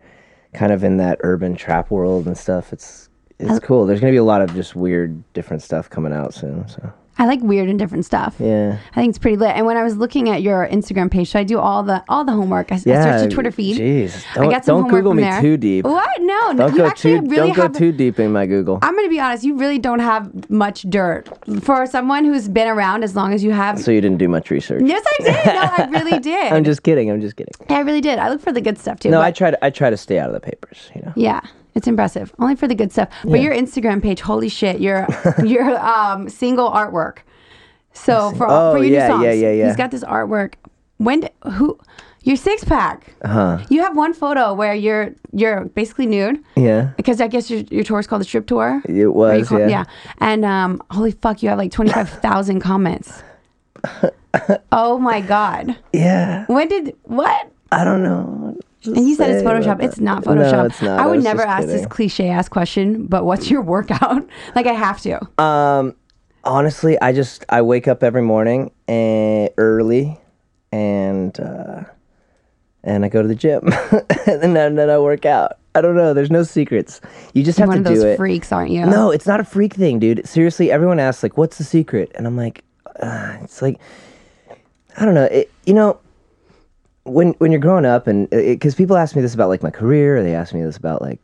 kind 0.54 0.72
of 0.72 0.84
in 0.84 0.98
that 0.98 1.18
urban 1.22 1.56
trap 1.56 1.92
world 1.92 2.28
and 2.28 2.38
stuff. 2.38 2.74
It's 2.74 3.10
it's 3.40 3.60
cool. 3.60 3.86
There's 3.86 4.00
gonna 4.02 4.12
be 4.12 4.18
a 4.18 4.24
lot 4.24 4.42
of 4.42 4.54
just 4.54 4.76
weird, 4.76 5.24
different 5.34 5.62
stuff 5.62 5.90
coming 5.90 6.14
out 6.14 6.34
soon. 6.34 6.68
So 6.68 6.92
I 7.20 7.26
like 7.26 7.42
weird 7.42 7.70
and 7.70 7.78
different 7.78 8.06
stuff. 8.06 8.36
yeah, 8.40 8.80
I 8.92 8.96
think 8.96 9.10
it's 9.10 9.20
pretty 9.20 9.38
lit. 9.38 9.56
And 9.56 9.66
when 9.66 9.78
I 9.78 9.84
was 9.84 9.98
looking 9.98 10.30
at 10.30 10.42
your 10.42 10.68
Instagram 10.68 11.12
page, 11.12 11.30
so 11.30 11.40
I 11.40 11.44
do 11.44 11.60
all 11.60 11.84
the 11.84 12.04
all 12.10 12.24
the 12.26 12.32
homework. 12.32 12.72
I, 12.72 12.76
I 12.76 12.78
searched 12.80 13.22
your 13.24 13.30
Twitter 13.30 13.52
feed. 13.52 13.78
Jeez, 13.78 14.26
I 14.32 14.36
don't 14.36 14.50
got 14.50 14.66
some 14.66 14.76
don't 14.76 14.84
homework 14.84 15.00
Google 15.02 15.14
me 15.14 15.24
there. 15.24 15.42
too 15.42 15.58
deep. 15.58 15.86
What? 15.86 16.10
No, 16.22 16.52
no. 16.54 16.54
Don't 16.54 16.72
You 16.72 16.78
go 16.80 16.86
actually 16.88 17.20
too 17.20 17.26
really 17.28 17.48
don't 17.50 17.56
go 17.56 17.62
have. 17.64 17.74
too 17.78 17.92
deep 17.92 18.20
in 18.20 18.32
my 18.32 18.46
Google. 18.46 18.80
I'm 18.82 18.94
going 18.96 19.06
to 19.06 19.10
be 19.10 19.20
honest. 19.20 19.44
You 19.44 19.58
really 19.58 19.80
don't 19.80 20.00
have 20.00 20.50
much 20.50 20.84
dirt 20.84 21.28
for 21.62 21.86
someone 21.86 22.24
who's 22.26 22.48
been 22.48 22.68
around 22.68 23.04
as 23.04 23.16
long 23.16 23.34
as 23.34 23.44
you 23.44 23.52
have. 23.52 23.80
so 23.80 23.92
you 23.92 24.00
didn't 24.02 24.18
do 24.18 24.28
much 24.30 24.50
research. 24.50 24.82
yes, 24.86 25.04
I 25.20 25.24
did. 25.24 25.46
No, 25.46 25.62
I 25.62 25.90
really 26.00 26.20
did. 26.20 26.54
I'm 26.54 26.64
just 26.64 26.84
kidding. 26.84 27.12
I'm 27.12 27.20
just 27.22 27.36
kidding. 27.36 27.54
I 27.70 27.82
really 27.82 28.02
did. 28.02 28.18
I 28.18 28.30
look 28.30 28.40
for 28.42 28.52
the 28.54 28.62
good 28.62 28.78
stuff 28.78 29.00
too. 29.02 29.10
No, 29.10 29.22
I 29.22 29.32
try 29.32 29.52
to 29.52 29.66
I 29.66 29.70
try 29.70 29.90
to 29.90 29.98
stay 29.98 30.20
out 30.20 30.30
of 30.30 30.34
the 30.34 30.40
papers. 30.40 30.90
You 30.96 31.02
know. 31.02 31.14
Yeah, 31.18 31.42
it's 31.76 31.88
impressive. 31.88 32.34
Only 32.40 32.56
for 32.56 32.68
the 32.68 32.76
good 32.76 32.92
stuff. 32.92 33.10
But 33.24 33.42
your 33.42 33.54
Instagram 33.54 34.02
page, 34.02 34.22
holy 34.22 34.50
shit, 34.50 34.80
your 34.82 35.08
your 35.46 35.78
um, 35.80 36.30
single 36.30 36.70
artwork. 36.72 37.20
So 37.94 38.32
for 38.32 38.48
Oh, 38.50 38.72
for 38.74 38.78
your 38.84 38.86
yeah, 38.94 39.08
new 39.08 39.14
songs, 39.14 39.24
yeah, 39.26 39.32
yeah, 39.34 39.52
yeah. 39.52 39.68
he's 39.68 39.76
got 39.76 39.92
this 39.92 40.04
artwork. 40.04 40.54
When 40.98 41.28
who 41.54 41.80
your 42.24 42.36
six 42.36 42.64
pack? 42.64 43.16
Uh-huh. 43.24 43.60
You 43.70 43.82
have 43.82 43.96
one 43.96 44.14
photo 44.14 44.54
where 44.54 44.74
you're 44.76 45.14
you're 45.32 45.66
basically 45.66 46.06
nude 46.06 46.44
Yeah. 46.56 46.92
because 46.98 47.22
I 47.22 47.28
guess 47.28 47.50
your 47.50 47.62
your 47.72 47.84
tour 47.84 48.00
is 48.00 48.08
called 48.08 48.22
the 48.22 48.26
strip 48.26 48.48
tour. 48.48 48.82
It 48.88 49.08
was. 49.08 49.48
call- 49.50 49.68
yeah. 49.70 49.86
And 50.20 50.44
um, 50.46 50.82
holy 50.92 51.12
fuck, 51.12 51.42
you 51.42 51.50
have 51.50 51.58
like 51.58 51.72
twenty 51.72 51.92
five 51.92 52.10
thousand 52.10 52.60
comments. 52.62 53.24
oh 54.72 55.00
my 55.00 55.22
god! 55.22 55.78
Yeah. 55.94 56.46
When 56.48 56.68
did 56.68 56.96
what? 57.04 57.52
I 57.72 57.84
don't 57.84 58.04
know. 58.04 58.58
And 58.86 59.08
you 59.08 59.16
said 59.16 59.30
it's 59.32 59.44
Photoshop. 59.44 59.82
It's 59.84 60.00
not 60.00 60.26
No, 60.26 60.32
Photoshop. 60.34 60.66
it's 60.68 60.82
not. 60.82 61.00
I 61.00 61.04
I 61.04 61.08
would 61.08 61.18
was 61.18 61.24
never 61.26 61.42
ask 61.42 61.68
this 61.68 61.86
cliche 61.86 62.30
ass 62.30 62.48
question, 62.48 63.06
but 63.08 63.26
what's 63.26 63.50
your 63.50 63.62
workout? 63.62 64.28
like 64.56 64.68
I 64.68 64.74
have 64.74 65.02
to. 65.02 65.20
Um, 65.44 65.96
honestly, 66.44 67.00
I 67.02 67.12
just 67.12 67.46
I 67.50 67.62
wake 67.62 67.88
up 67.88 68.04
every 68.04 68.22
morning 68.22 68.72
and 68.88 69.50
early, 69.58 70.18
and 70.72 71.38
uh, 71.40 71.84
and 72.84 73.04
I 73.04 73.10
go 73.10 73.22
to 73.22 73.28
the 73.28 73.36
gym, 73.36 73.62
and 74.28 74.56
then, 74.56 74.76
then 74.76 74.90
I 74.90 74.98
work 75.00 75.26
out. 75.26 75.54
I 75.76 75.82
don't 75.82 75.96
know. 75.96 76.14
There's 76.14 76.32
no 76.32 76.44
secrets. 76.44 77.00
You 77.34 77.44
just 77.44 77.60
have 77.60 77.68
One 77.68 77.84
to 77.84 77.90
of 77.90 77.96
those 77.96 78.04
do 78.04 78.10
it. 78.10 78.18
freaks, 78.18 78.52
aren't 78.52 78.72
you? 78.72 78.86
No, 78.86 79.12
it's 79.12 79.28
not 79.28 79.40
a 79.40 79.44
freak 79.44 79.74
thing, 79.74 80.00
dude. 80.00 80.28
Seriously, 80.28 80.72
everyone 80.72 81.00
asks 81.00 81.22
like, 81.22 81.38
"What's 81.38 81.58
the 81.58 81.64
secret?" 81.64 82.12
And 82.16 82.26
I'm 82.26 82.36
like, 82.38 82.64
uh, 83.02 83.38
it's 83.44 83.62
like, 83.62 83.78
I 84.98 85.06
don't 85.06 85.14
know. 85.14 85.26
It, 85.26 85.52
you 85.66 85.74
know, 85.74 86.00
when 87.12 87.34
when 87.34 87.52
you're 87.52 87.60
growing 87.62 87.86
up, 87.86 88.08
and 88.08 88.32
uh, 88.34 88.38
because 88.38 88.76
people 88.76 88.98
ask 88.98 89.16
me 89.16 89.22
this 89.22 89.34
about 89.34 89.50
like 89.50 89.64
my 89.64 89.72
career, 89.72 90.24
they 90.24 90.36
ask 90.36 90.54
me 90.54 90.62
this 90.64 90.78
about 90.78 91.02
like, 91.02 91.20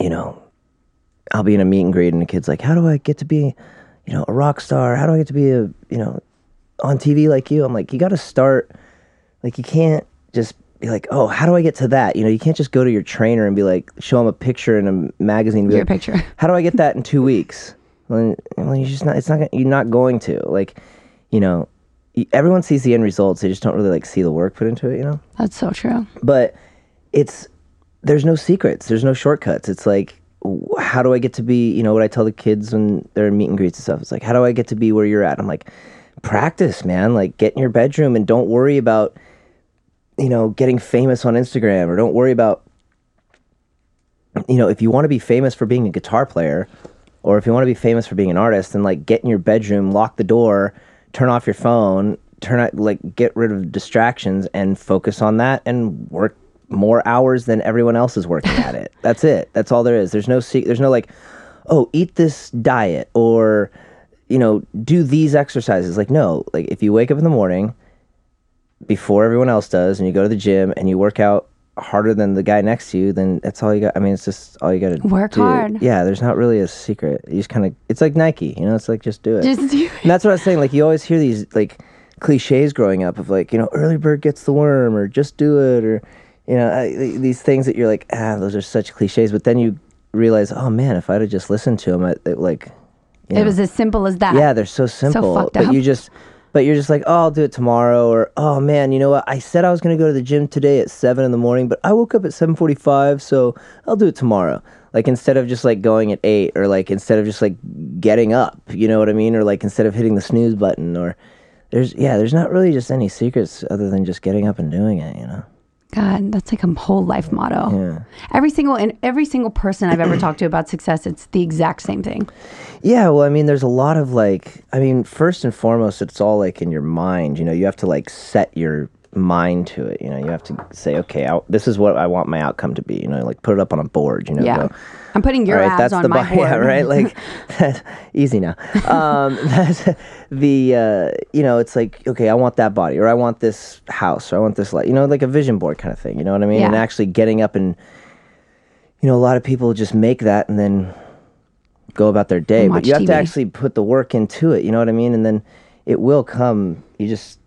you 0.00 0.10
know, 0.10 0.40
I'll 1.32 1.42
be 1.42 1.54
in 1.54 1.60
a 1.60 1.64
meet 1.64 1.82
and 1.82 1.92
greet, 1.92 2.12
and 2.12 2.22
the 2.22 2.26
kid's 2.26 2.48
like, 2.48 2.60
"How 2.60 2.74
do 2.74 2.86
I 2.88 2.98
get 2.98 3.18
to 3.18 3.24
be, 3.24 3.54
you 4.06 4.12
know, 4.12 4.24
a 4.28 4.32
rock 4.32 4.60
star? 4.60 4.96
How 4.96 5.06
do 5.06 5.12
I 5.12 5.18
get 5.18 5.26
to 5.28 5.32
be 5.32 5.50
a, 5.50 5.62
you 5.90 5.98
know, 5.98 6.20
on 6.82 6.98
TV 6.98 7.28
like 7.28 7.50
you?" 7.50 7.64
I'm 7.64 7.72
like, 7.72 7.92
you 7.92 7.98
got 7.98 8.08
to 8.08 8.16
start. 8.16 8.70
Like, 9.42 9.56
you 9.56 9.64
can't 9.64 10.04
just 10.32 10.54
be 10.80 10.88
like, 10.88 11.06
"Oh, 11.10 11.26
how 11.26 11.46
do 11.46 11.54
I 11.54 11.62
get 11.62 11.74
to 11.76 11.88
that?" 11.88 12.16
You 12.16 12.24
know, 12.24 12.30
you 12.30 12.38
can't 12.38 12.56
just 12.56 12.72
go 12.72 12.84
to 12.84 12.90
your 12.90 13.02
trainer 13.02 13.46
and 13.46 13.54
be 13.54 13.62
like, 13.62 13.90
show 13.98 14.20
him 14.20 14.26
a 14.26 14.32
picture 14.32 14.78
in 14.78 14.88
a 14.88 15.22
magazine. 15.22 15.64
And 15.64 15.68
be 15.68 15.74
Your 15.76 15.82
like, 15.82 15.88
picture. 15.88 16.24
How 16.36 16.46
do 16.46 16.54
I 16.54 16.62
get 16.62 16.76
that 16.76 16.96
in 16.96 17.02
two 17.02 17.22
weeks? 17.32 17.74
Well, 18.08 18.34
you're 18.56 18.86
just 18.86 19.04
not. 19.04 19.16
It's 19.16 19.28
not. 19.28 19.52
You're 19.52 19.68
not 19.68 19.90
going 19.90 20.18
to. 20.20 20.40
Like, 20.48 20.80
you 21.30 21.40
know, 21.40 21.68
everyone 22.32 22.62
sees 22.62 22.82
the 22.82 22.94
end 22.94 23.02
results. 23.02 23.40
They 23.42 23.48
just 23.48 23.62
don't 23.62 23.74
really 23.76 23.90
like 23.90 24.06
see 24.06 24.22
the 24.22 24.32
work 24.32 24.54
put 24.54 24.66
into 24.66 24.88
it. 24.90 24.96
You 24.98 25.04
know 25.04 25.20
That's 25.38 25.56
so 25.56 25.70
true. 25.70 26.06
but 26.22 26.54
it's 27.12 27.46
there's 28.02 28.24
no 28.24 28.36
secrets 28.36 28.86
there's 28.86 29.02
no 29.02 29.12
shortcuts 29.12 29.68
it's 29.68 29.84
like 29.86 30.20
how 30.78 31.02
do 31.02 31.12
i 31.14 31.18
get 31.18 31.32
to 31.32 31.42
be 31.42 31.72
you 31.72 31.82
know 31.82 31.92
what 31.92 32.02
i 32.02 32.06
tell 32.06 32.24
the 32.24 32.30
kids 32.30 32.72
when 32.72 33.06
they're 33.14 33.26
in 33.26 33.36
meet 33.36 33.48
and 33.48 33.58
greets 33.58 33.76
and 33.78 33.82
stuff 33.82 34.00
it's 34.00 34.12
like 34.12 34.22
how 34.22 34.32
do 34.32 34.44
i 34.44 34.52
get 34.52 34.68
to 34.68 34.76
be 34.76 34.92
where 34.92 35.04
you're 35.04 35.24
at 35.24 35.38
i'm 35.40 35.46
like 35.48 35.68
practice 36.22 36.84
man 36.84 37.14
like 37.14 37.36
get 37.38 37.52
in 37.54 37.58
your 37.58 37.70
bedroom 37.70 38.14
and 38.14 38.26
don't 38.26 38.46
worry 38.46 38.76
about 38.76 39.16
you 40.16 40.28
know 40.28 40.50
getting 40.50 40.78
famous 40.78 41.24
on 41.24 41.34
instagram 41.34 41.88
or 41.88 41.96
don't 41.96 42.14
worry 42.14 42.30
about 42.30 42.62
you 44.48 44.56
know 44.56 44.68
if 44.68 44.80
you 44.80 44.90
want 44.90 45.04
to 45.04 45.08
be 45.08 45.18
famous 45.18 45.54
for 45.54 45.66
being 45.66 45.86
a 45.86 45.90
guitar 45.90 46.24
player 46.26 46.68
or 47.22 47.36
if 47.38 47.46
you 47.46 47.52
want 47.52 47.62
to 47.62 47.66
be 47.66 47.74
famous 47.74 48.06
for 48.06 48.14
being 48.14 48.30
an 48.30 48.36
artist 48.36 48.74
then 48.74 48.82
like 48.84 49.04
get 49.06 49.22
in 49.24 49.28
your 49.30 49.38
bedroom 49.40 49.90
lock 49.90 50.16
the 50.16 50.24
door 50.24 50.72
turn 51.12 51.28
off 51.28 51.46
your 51.46 51.54
phone 51.54 52.16
turn 52.40 52.60
out 52.60 52.74
like 52.74 52.98
get 53.16 53.34
rid 53.36 53.50
of 53.50 53.72
distractions 53.72 54.46
and 54.54 54.78
focus 54.78 55.20
on 55.20 55.38
that 55.38 55.62
and 55.66 56.08
work 56.10 56.36
more 56.68 57.06
hours 57.06 57.46
than 57.46 57.62
everyone 57.62 57.96
else 57.96 58.16
is 58.16 58.26
working 58.26 58.52
at 58.52 58.74
it. 58.74 58.92
That's 59.02 59.24
it. 59.24 59.50
That's 59.52 59.72
all 59.72 59.82
there 59.82 59.96
is. 59.96 60.12
There's 60.12 60.28
no 60.28 60.40
se- 60.40 60.64
there's 60.64 60.80
no 60.80 60.90
like 60.90 61.10
oh 61.66 61.88
eat 61.92 62.14
this 62.14 62.50
diet 62.50 63.10
or 63.14 63.70
you 64.28 64.38
know 64.38 64.62
do 64.84 65.02
these 65.02 65.34
exercises. 65.34 65.96
Like 65.96 66.10
no. 66.10 66.44
Like 66.52 66.66
if 66.66 66.82
you 66.82 66.92
wake 66.92 67.10
up 67.10 67.18
in 67.18 67.24
the 67.24 67.30
morning 67.30 67.74
before 68.86 69.24
everyone 69.24 69.48
else 69.48 69.68
does 69.68 69.98
and 69.98 70.06
you 70.06 70.12
go 70.14 70.22
to 70.22 70.28
the 70.28 70.36
gym 70.36 70.72
and 70.76 70.88
you 70.88 70.96
work 70.96 71.18
out 71.18 71.48
harder 71.82 72.14
than 72.14 72.34
the 72.34 72.42
guy 72.42 72.60
next 72.60 72.90
to 72.90 72.98
you 72.98 73.12
then 73.12 73.40
that's 73.42 73.62
all 73.62 73.74
you 73.74 73.80
got 73.80 73.96
i 73.96 74.00
mean 74.00 74.14
it's 74.14 74.24
just 74.24 74.56
all 74.62 74.72
you 74.72 74.80
got 74.80 74.96
to 75.00 75.08
Work 75.08 75.32
do. 75.32 75.40
hard. 75.42 75.80
yeah 75.82 76.04
there's 76.04 76.22
not 76.22 76.36
really 76.36 76.60
a 76.60 76.68
secret 76.68 77.24
you 77.28 77.36
just 77.36 77.48
kind 77.48 77.64
of 77.66 77.74
it's 77.88 78.00
like 78.00 78.14
nike 78.16 78.54
you 78.58 78.64
know 78.66 78.74
it's 78.74 78.88
like 78.88 79.02
just 79.02 79.22
do 79.22 79.36
it 79.36 79.42
Just 79.42 79.70
do 79.70 79.88
and 80.02 80.10
that's 80.10 80.24
what 80.24 80.30
i 80.30 80.34
was 80.34 80.42
saying 80.42 80.58
like 80.58 80.72
you 80.72 80.82
always 80.82 81.02
hear 81.04 81.18
these 81.18 81.46
like 81.54 81.78
cliches 82.20 82.72
growing 82.72 83.04
up 83.04 83.18
of 83.18 83.30
like 83.30 83.52
you 83.52 83.58
know 83.58 83.68
early 83.72 83.96
bird 83.96 84.20
gets 84.20 84.44
the 84.44 84.52
worm 84.52 84.94
or 84.96 85.06
just 85.08 85.36
do 85.36 85.58
it 85.58 85.84
or 85.84 86.02
you 86.46 86.54
know 86.56 86.70
I, 86.72 86.92
these 87.18 87.42
things 87.42 87.66
that 87.66 87.76
you're 87.76 87.86
like 87.88 88.06
ah 88.12 88.36
those 88.36 88.56
are 88.56 88.62
such 88.62 88.92
cliches 88.94 89.30
but 89.32 89.44
then 89.44 89.58
you 89.58 89.78
realize 90.12 90.50
oh 90.50 90.70
man 90.70 90.96
if 90.96 91.08
i'd 91.10 91.20
have 91.20 91.30
just 91.30 91.48
listened 91.50 91.78
to 91.80 91.90
them 91.92 92.04
I, 92.04 92.12
it, 92.24 92.38
like 92.38 92.68
It 93.28 93.34
know, 93.34 93.44
was 93.44 93.60
as 93.60 93.70
simple 93.70 94.06
as 94.06 94.16
that. 94.18 94.34
yeah, 94.34 94.52
they're 94.54 94.64
so 94.66 94.86
simple. 94.86 95.34
fucked 95.34 95.52
but 95.54 95.66
up. 95.66 95.72
you 95.74 95.82
just 95.82 96.08
but 96.52 96.64
you're 96.64 96.74
just 96.74 96.90
like, 96.90 97.02
oh, 97.06 97.14
I'll 97.14 97.30
do 97.30 97.44
it 97.44 97.52
tomorrow, 97.52 98.08
or 98.08 98.30
oh 98.36 98.60
man, 98.60 98.92
you 98.92 98.98
know 98.98 99.10
what? 99.10 99.24
I 99.26 99.38
said 99.38 99.64
I 99.64 99.70
was 99.70 99.80
gonna 99.80 99.96
go 99.96 100.06
to 100.06 100.12
the 100.12 100.22
gym 100.22 100.48
today 100.48 100.80
at 100.80 100.90
seven 100.90 101.24
in 101.24 101.30
the 101.30 101.38
morning, 101.38 101.68
but 101.68 101.80
I 101.84 101.92
woke 101.92 102.14
up 102.14 102.24
at 102.24 102.34
seven 102.34 102.54
forty 102.54 102.74
five, 102.74 103.22
so 103.22 103.54
I'll 103.86 103.96
do 103.96 104.06
it 104.06 104.16
tomorrow. 104.16 104.62
Like 104.92 105.06
instead 105.08 105.36
of 105.36 105.46
just 105.46 105.64
like 105.64 105.82
going 105.82 106.12
at 106.12 106.20
eight, 106.24 106.52
or 106.56 106.66
like 106.66 106.90
instead 106.90 107.18
of 107.18 107.24
just 107.24 107.42
like 107.42 107.56
getting 108.00 108.32
up, 108.32 108.60
you 108.70 108.88
know 108.88 108.98
what 108.98 109.08
I 109.08 109.12
mean, 109.12 109.36
or 109.36 109.44
like 109.44 109.62
instead 109.62 109.86
of 109.86 109.94
hitting 109.94 110.14
the 110.14 110.20
snooze 110.20 110.54
button, 110.54 110.96
or 110.96 111.16
there's 111.70 111.94
yeah, 111.94 112.16
there's 112.16 112.34
not 112.34 112.50
really 112.50 112.72
just 112.72 112.90
any 112.90 113.08
secrets 113.08 113.64
other 113.70 113.90
than 113.90 114.04
just 114.04 114.22
getting 114.22 114.48
up 114.48 114.58
and 114.58 114.70
doing 114.70 114.98
it, 114.98 115.16
you 115.16 115.26
know. 115.26 115.44
God, 115.92 116.32
that's 116.32 116.52
like 116.52 116.62
a 116.62 116.72
whole 116.74 117.04
life 117.04 117.32
motto. 117.32 117.70
Yeah. 117.70 118.02
Every 118.34 118.50
single 118.50 118.76
and 118.76 118.96
every 119.02 119.24
single 119.24 119.50
person 119.50 119.88
I've 119.88 120.00
ever 120.00 120.16
talked 120.20 120.38
to 120.40 120.44
about 120.44 120.68
success, 120.68 121.06
it's 121.06 121.26
the 121.26 121.42
exact 121.42 121.82
same 121.82 122.02
thing. 122.02 122.28
Yeah, 122.82 123.08
well, 123.08 123.22
I 123.22 123.30
mean, 123.30 123.46
there's 123.46 123.62
a 123.62 123.68
lot 123.68 123.96
of 123.96 124.12
like, 124.12 124.64
I 124.72 124.80
mean, 124.80 125.02
first 125.02 125.44
and 125.44 125.54
foremost, 125.54 126.02
it's 126.02 126.20
all 126.20 126.38
like 126.38 126.60
in 126.60 126.70
your 126.70 126.82
mind. 126.82 127.38
You 127.38 127.44
know, 127.44 127.52
you 127.52 127.64
have 127.64 127.76
to 127.76 127.86
like 127.86 128.10
set 128.10 128.54
your 128.56 128.90
mind 129.14 129.66
to 129.68 129.86
it. 129.86 130.00
You 130.02 130.10
know, 130.10 130.18
you 130.18 130.26
have 130.26 130.42
to 130.44 130.66
say, 130.72 130.96
okay, 130.96 131.26
I, 131.26 131.40
this 131.48 131.66
is 131.66 131.78
what 131.78 131.96
I 131.96 132.06
want 132.06 132.28
my 132.28 132.40
outcome 132.40 132.74
to 132.74 132.82
be. 132.82 132.96
You 132.96 133.08
know, 133.08 133.24
like 133.24 133.42
put 133.42 133.54
it 133.54 133.60
up 133.60 133.72
on 133.72 133.78
a 133.78 133.84
board. 133.84 134.28
You 134.28 134.34
know, 134.36 134.44
Yeah. 134.44 134.56
go, 134.68 134.70
I'm 135.14 135.22
putting 135.22 135.46
your 135.46 135.58
right, 135.58 135.76
that's 135.78 135.92
on 135.92 136.02
the 136.02 136.08
my 136.08 136.28
board. 136.34 136.48
yeah, 136.48 136.54
right. 136.56 136.86
Like 136.86 137.16
that's 137.58 137.80
easy 138.14 138.40
now. 138.40 138.54
Um, 138.84 139.36
that's 139.44 139.88
the 140.30 140.74
uh, 140.74 141.10
you 141.32 141.42
know, 141.42 141.58
it's 141.58 141.74
like 141.74 142.06
okay, 142.06 142.28
I 142.28 142.34
want 142.34 142.56
that 142.56 142.74
body, 142.74 142.98
or 142.98 143.08
I 143.08 143.14
want 143.14 143.40
this 143.40 143.80
house, 143.88 144.32
or 144.32 144.36
I 144.36 144.38
want 144.40 144.56
this 144.56 144.72
like 144.72 144.86
you 144.86 144.92
know, 144.92 145.06
like 145.06 145.22
a 145.22 145.26
vision 145.26 145.58
board 145.58 145.78
kind 145.78 145.92
of 145.92 145.98
thing. 145.98 146.18
You 146.18 146.24
know 146.24 146.32
what 146.32 146.42
I 146.42 146.46
mean? 146.46 146.62
And 146.62 146.74
actually 146.76 147.06
getting 147.06 147.40
up 147.42 147.56
and 147.56 147.74
you 149.00 149.06
know, 149.08 149.14
a 149.14 149.18
lot 149.22 149.36
of 149.36 149.44
people 149.44 149.72
just 149.74 149.94
make 149.94 150.20
that 150.22 150.48
and 150.48 150.58
then 150.58 150.92
go 151.94 152.08
about 152.08 152.28
their 152.28 152.40
day, 152.40 152.68
but 152.68 152.84
you 152.86 152.92
have 152.92 153.06
to 153.06 153.14
actually 153.14 153.46
put 153.46 153.74
the 153.74 153.82
work 153.82 154.14
into 154.14 154.52
it. 154.52 154.64
You 154.64 154.70
know 154.72 154.78
what 154.78 154.88
I 154.88 154.92
mean? 154.92 155.14
And 155.14 155.24
then 155.24 155.42
it 155.86 156.00
will 156.00 156.22
come. 156.24 156.82
You 156.98 157.08
just 157.08 157.38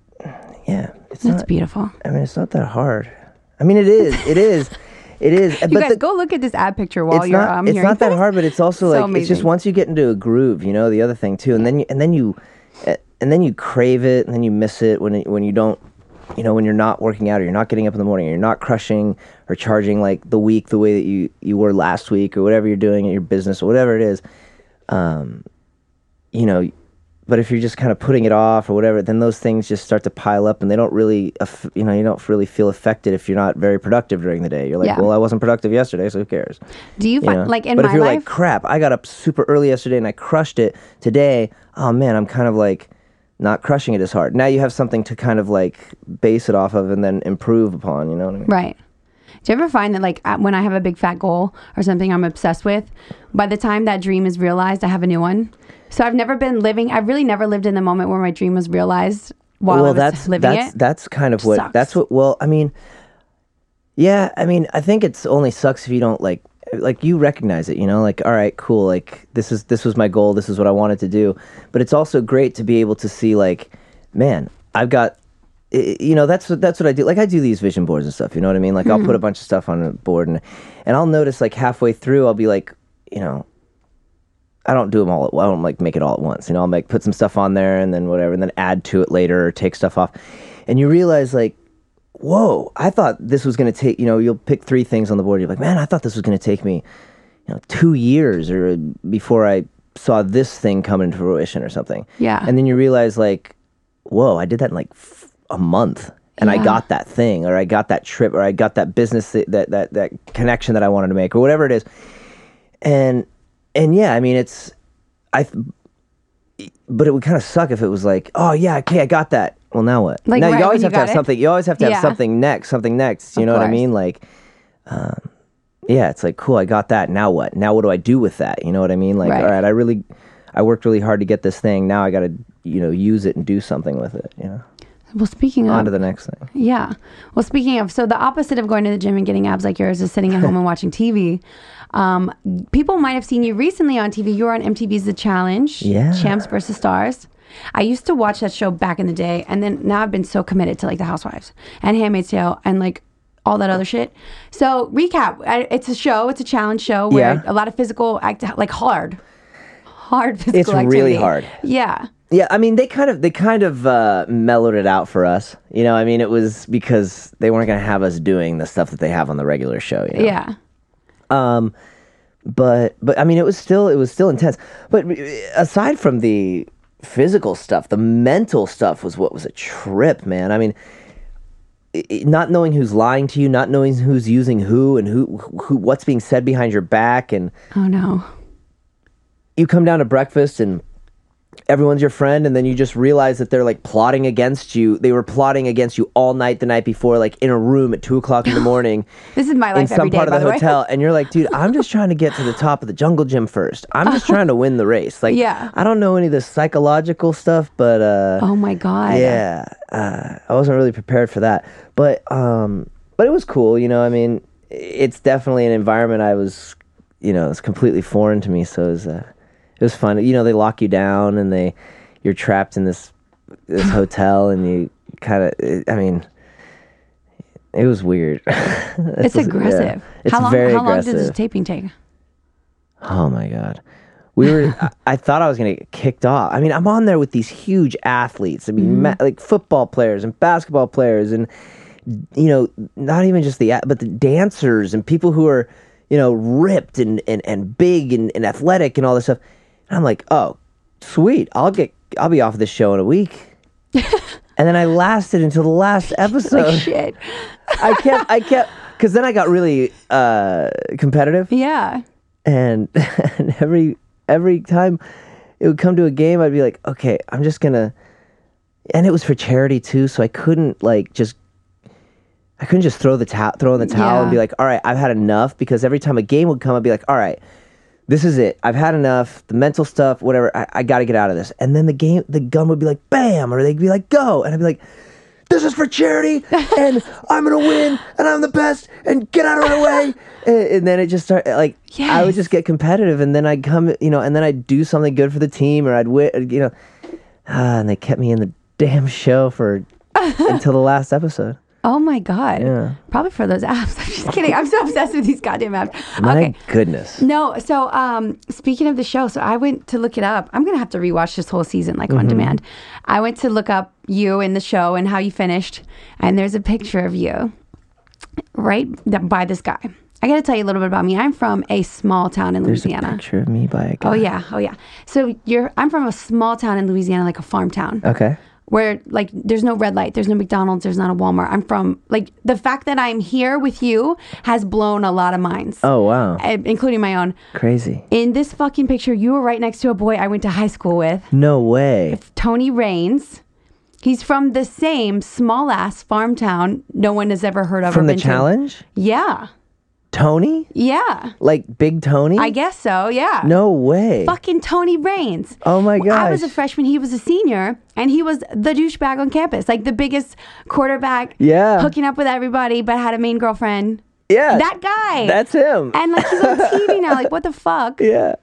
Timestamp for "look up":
313.50-313.94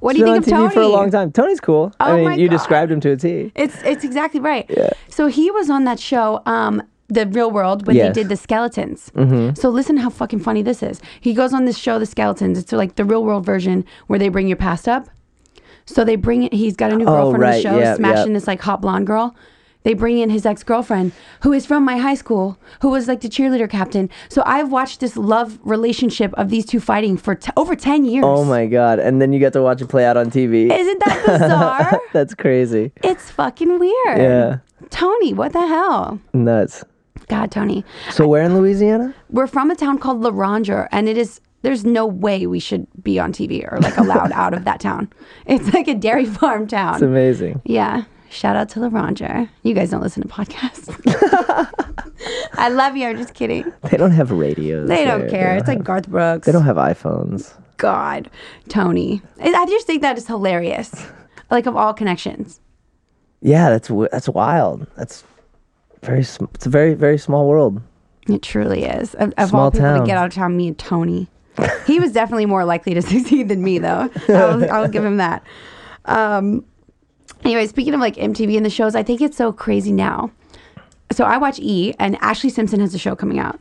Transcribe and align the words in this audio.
What 0.00 0.12
do 0.14 0.20
you 0.20 0.24
think 0.26 0.38
of 0.38 0.44
TV 0.44 0.50
Tony? 0.50 0.74
for 0.74 0.80
a 0.82 0.88
long 0.88 1.10
time. 1.10 1.32
Tony's 1.32 1.60
cool. 1.60 1.92
I 2.00 2.10
Oh 2.12 2.16
mean, 2.16 2.24
my 2.24 2.34
you 2.36 2.48
God. 2.48 2.56
described 2.56 2.92
him 2.92 3.00
to 3.00 3.10
a 3.10 3.16
T. 3.16 3.50
It's 3.54 3.76
it's 3.82 4.04
exactly 4.04 4.40
right. 4.40 4.64
Yeah. 4.68 4.90
So 5.08 5.26
he 5.26 5.50
was 5.50 5.68
on 5.70 5.84
that 5.84 5.98
show, 6.00 6.40
um, 6.46 6.82
The 7.10 7.26
Real 7.26 7.50
World, 7.50 7.86
when 7.86 7.96
Yes. 7.96 8.04
Mm-hmm. 8.04 8.12
they 8.14 8.22
did 8.22 8.28
the 8.30 8.36
skeletons. 8.36 9.10
So 9.60 9.68
listen 9.68 9.96
how 9.98 10.10
fucking 10.10 10.40
funny 10.40 10.62
this 10.62 10.82
is. 10.82 11.00
He 11.20 11.34
goes 11.34 11.52
on 11.52 11.64
this 11.64 11.76
show, 11.76 11.98
The 11.98 12.06
Skeletons. 12.06 12.58
It's 12.58 12.72
like 12.72 12.94
the 12.96 13.04
real 13.04 13.24
world 13.24 13.44
version 13.44 13.84
where 14.06 14.18
they 14.18 14.28
bring 14.28 14.46
your 14.48 14.56
past 14.56 14.88
up. 14.88 15.08
So 15.86 16.04
they 16.04 16.16
bring 16.16 16.44
it. 16.44 16.52
He's 16.52 16.76
got 16.76 16.92
a 16.92 16.96
new 16.96 17.04
Oh, 17.04 17.14
girlfriend 17.16 17.34
on 17.34 17.40
right. 17.50 17.56
the 17.56 17.62
show, 17.62 17.78
Yeah, 17.78 17.94
smashing 17.96 18.28
yeah. 18.28 18.34
this 18.34 18.46
like 18.46 18.60
hot 18.62 18.80
blonde 18.80 19.06
girl. 19.06 19.34
They 19.82 19.94
bring 19.94 20.18
in 20.18 20.28
his 20.28 20.44
ex 20.44 20.62
girlfriend, 20.62 21.12
who 21.42 21.54
is 21.54 21.64
from 21.64 21.84
my 21.86 21.96
high 21.96 22.14
school, 22.14 22.58
who 22.82 22.90
was 22.90 23.08
like 23.08 23.22
the 23.22 23.30
cheerleader 23.30 23.68
captain. 23.68 24.10
So 24.28 24.42
I've 24.44 24.70
watched 24.70 25.00
this 25.00 25.16
love 25.16 25.58
relationship 25.64 26.34
of 26.34 26.50
these 26.50 26.66
two 26.66 26.80
fighting 26.80 27.16
for 27.16 27.34
t- 27.34 27.50
over 27.56 27.74
ten 27.74 28.04
years. 28.04 28.24
Oh 28.26 28.44
my 28.44 28.66
god! 28.66 28.98
And 28.98 29.22
then 29.22 29.32
you 29.32 29.38
get 29.38 29.54
to 29.54 29.62
watch 29.62 29.80
it 29.80 29.88
play 29.88 30.04
out 30.04 30.18
on 30.18 30.30
TV. 30.30 30.70
Isn't 30.70 30.98
that 31.06 31.24
bizarre? 31.26 31.98
That's 32.12 32.34
crazy. 32.34 32.92
it's 33.02 33.30
fucking 33.30 33.78
weird. 33.78 34.18
Yeah, 34.18 34.58
Tony, 34.90 35.32
what 35.32 35.54
the 35.54 35.66
hell? 35.66 36.20
nuts. 36.34 36.84
God, 37.28 37.50
Tony. 37.50 37.84
So 38.10 38.26
where 38.26 38.42
in 38.42 38.54
Louisiana? 38.56 39.14
We're 39.30 39.46
from 39.46 39.70
a 39.70 39.76
town 39.76 39.98
called 39.98 40.20
Larose, 40.22 40.88
and 40.92 41.08
it 41.08 41.16
is. 41.16 41.40
There's 41.62 41.84
no 41.84 42.06
way 42.06 42.46
we 42.46 42.58
should 42.58 42.86
be 43.02 43.18
on 43.18 43.32
TV 43.34 43.70
or 43.70 43.78
like 43.80 43.96
allowed 43.98 44.32
out 44.32 44.54
of 44.54 44.64
that 44.64 44.80
town. 44.80 45.12
It's 45.46 45.72
like 45.74 45.88
a 45.88 45.94
dairy 45.94 46.24
farm 46.38 46.66
town. 46.66 46.94
It's 46.94 47.02
amazing. 47.02 47.60
yeah. 47.64 48.04
Shout 48.30 48.54
out 48.54 48.68
to 48.70 48.80
Larose. 48.80 49.48
You 49.64 49.74
guys 49.74 49.90
don't 49.90 50.00
listen 50.02 50.22
to 50.22 50.28
podcasts. 50.28 50.88
I 52.54 52.68
love 52.68 52.96
you. 52.96 53.06
I'm 53.08 53.16
just 53.16 53.34
kidding. 53.34 53.72
They 53.90 53.96
don't 53.96 54.12
have 54.12 54.30
radios. 54.30 54.88
They 54.88 55.04
don't 55.04 55.22
there. 55.22 55.30
care. 55.30 55.50
They 55.54 55.56
It's 55.58 55.66
don't 55.66 55.76
like 55.78 55.84
Garth 55.84 56.08
Brooks. 56.08 56.46
They 56.46 56.52
don't 56.52 56.64
have 56.64 56.76
iPhones. 56.76 57.52
God, 57.76 58.30
Tony. 58.68 59.20
I 59.42 59.48
I 59.52 59.66
just 59.66 59.86
think 59.86 60.02
that 60.02 60.16
is 60.16 60.26
hilarious. 60.28 60.94
Like 61.50 61.66
of 61.66 61.76
all 61.76 61.92
connections. 61.92 62.60
Yeah, 63.40 63.70
that's 63.70 63.90
that's 64.12 64.28
wild. 64.28 64.86
That's 64.96 65.24
very. 66.02 66.22
sm- 66.22 66.46
It's 66.54 66.66
a 66.66 66.70
very 66.70 66.94
very 66.94 67.18
small 67.18 67.46
world. 67.48 67.80
It 68.28 68.42
truly 68.42 68.84
is. 68.84 69.14
Of, 69.14 69.32
of 69.38 69.48
Small 69.48 69.62
all 69.62 69.70
people 69.70 69.86
to 69.88 69.96
town. 69.98 70.06
get 70.06 70.16
out 70.16 70.26
of 70.26 70.34
town, 70.34 70.56
me 70.56 70.68
and 70.68 70.78
Tony. 70.78 71.28
He 71.86 71.98
was 71.98 72.12
definitely 72.12 72.46
more 72.46 72.64
likely 72.64 72.94
to 72.94 73.02
succeed 73.12 73.48
than 73.48 73.62
me, 73.62 73.78
though. 73.78 74.08
I'll, 74.28 74.70
I'll 74.72 74.88
give 74.88 75.04
him 75.04 75.16
that. 75.16 75.42
Um, 76.04 76.64
anyway, 77.44 77.66
speaking 77.66 77.92
of 77.94 78.00
like 78.00 78.16
MTV 78.16 78.56
and 78.56 78.64
the 78.64 78.70
shows, 78.70 78.94
I 78.94 79.02
think 79.02 79.20
it's 79.20 79.36
so 79.36 79.52
crazy 79.52 79.92
now. 79.92 80.30
So 81.12 81.24
I 81.24 81.38
watch 81.38 81.58
E, 81.58 81.92
and 81.98 82.18
Ashlee 82.20 82.50
Simpson 82.52 82.78
has 82.80 82.94
a 82.94 82.98
show 82.98 83.16
coming 83.16 83.38
out. 83.38 83.58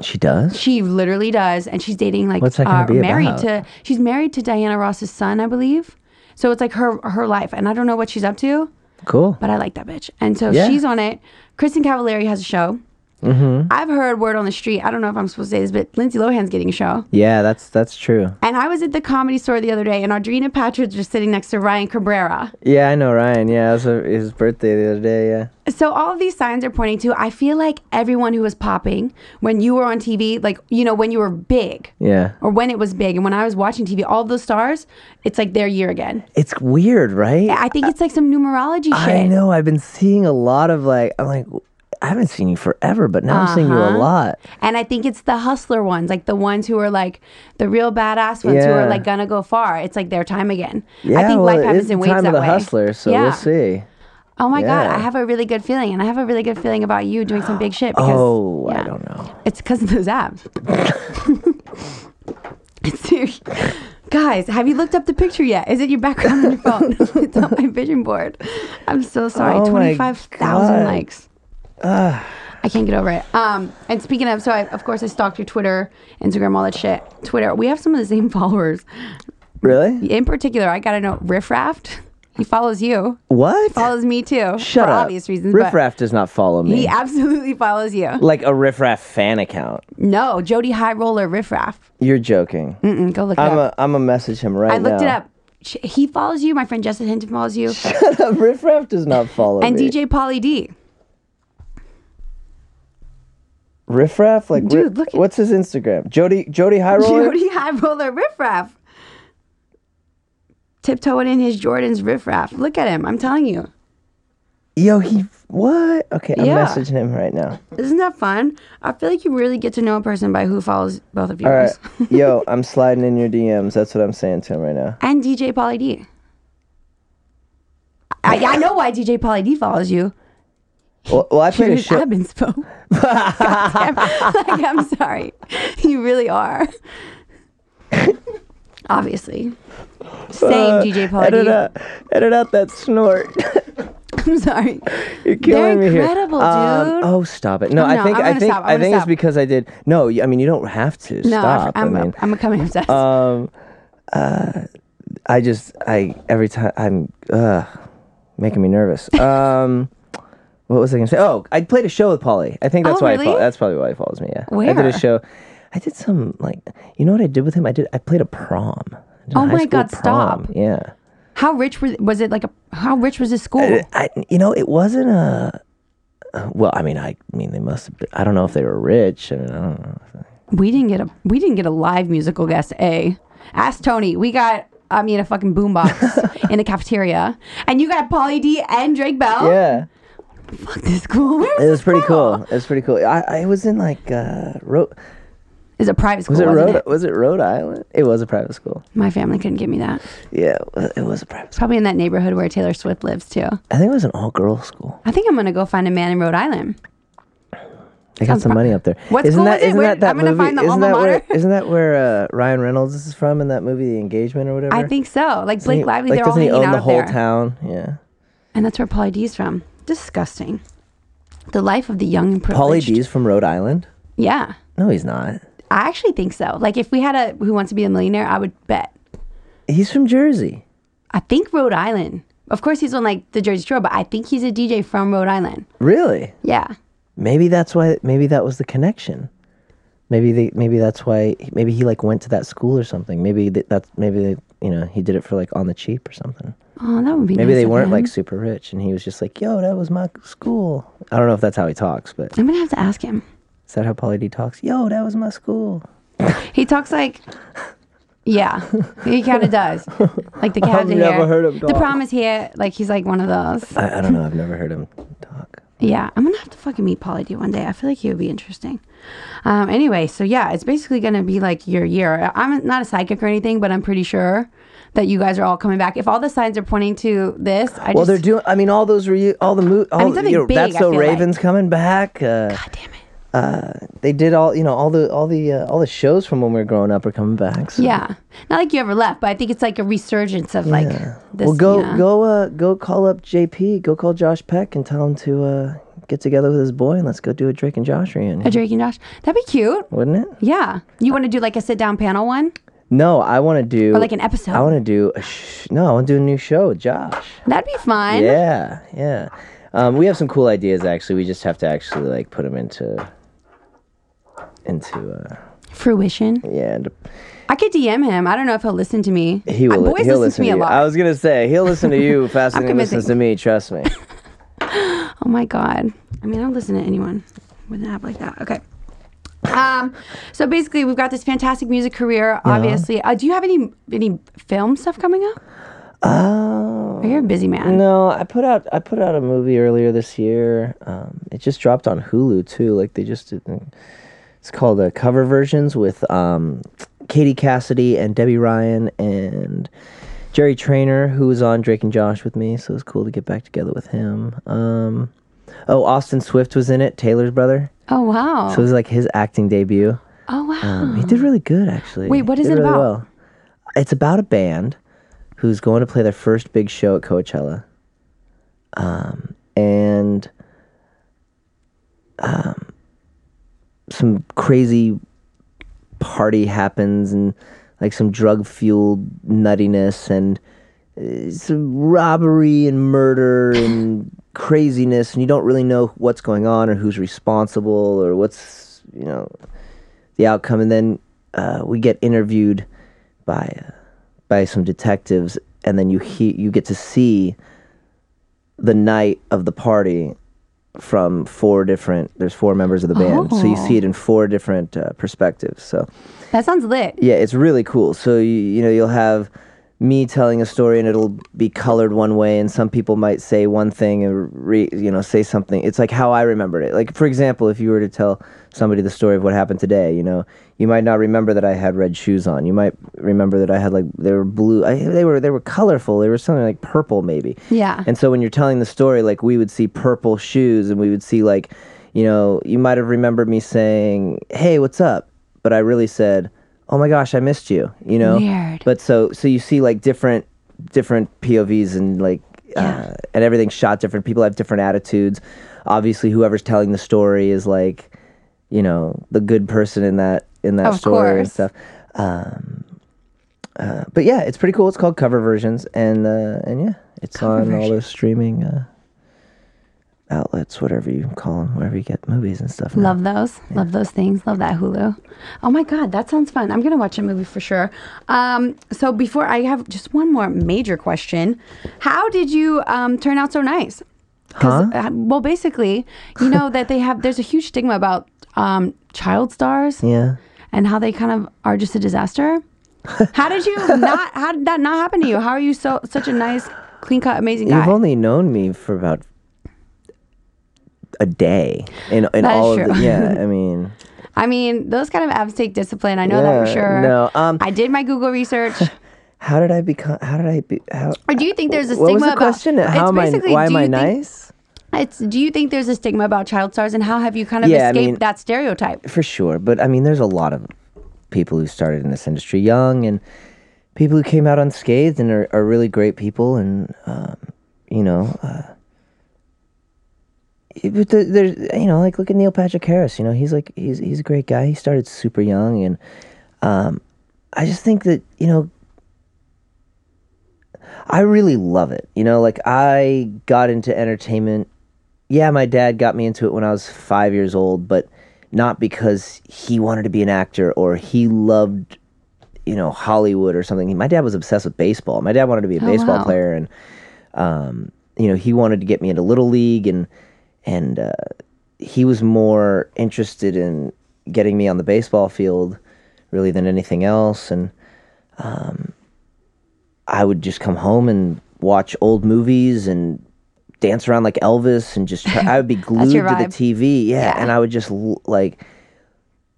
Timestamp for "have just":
469.42-469.94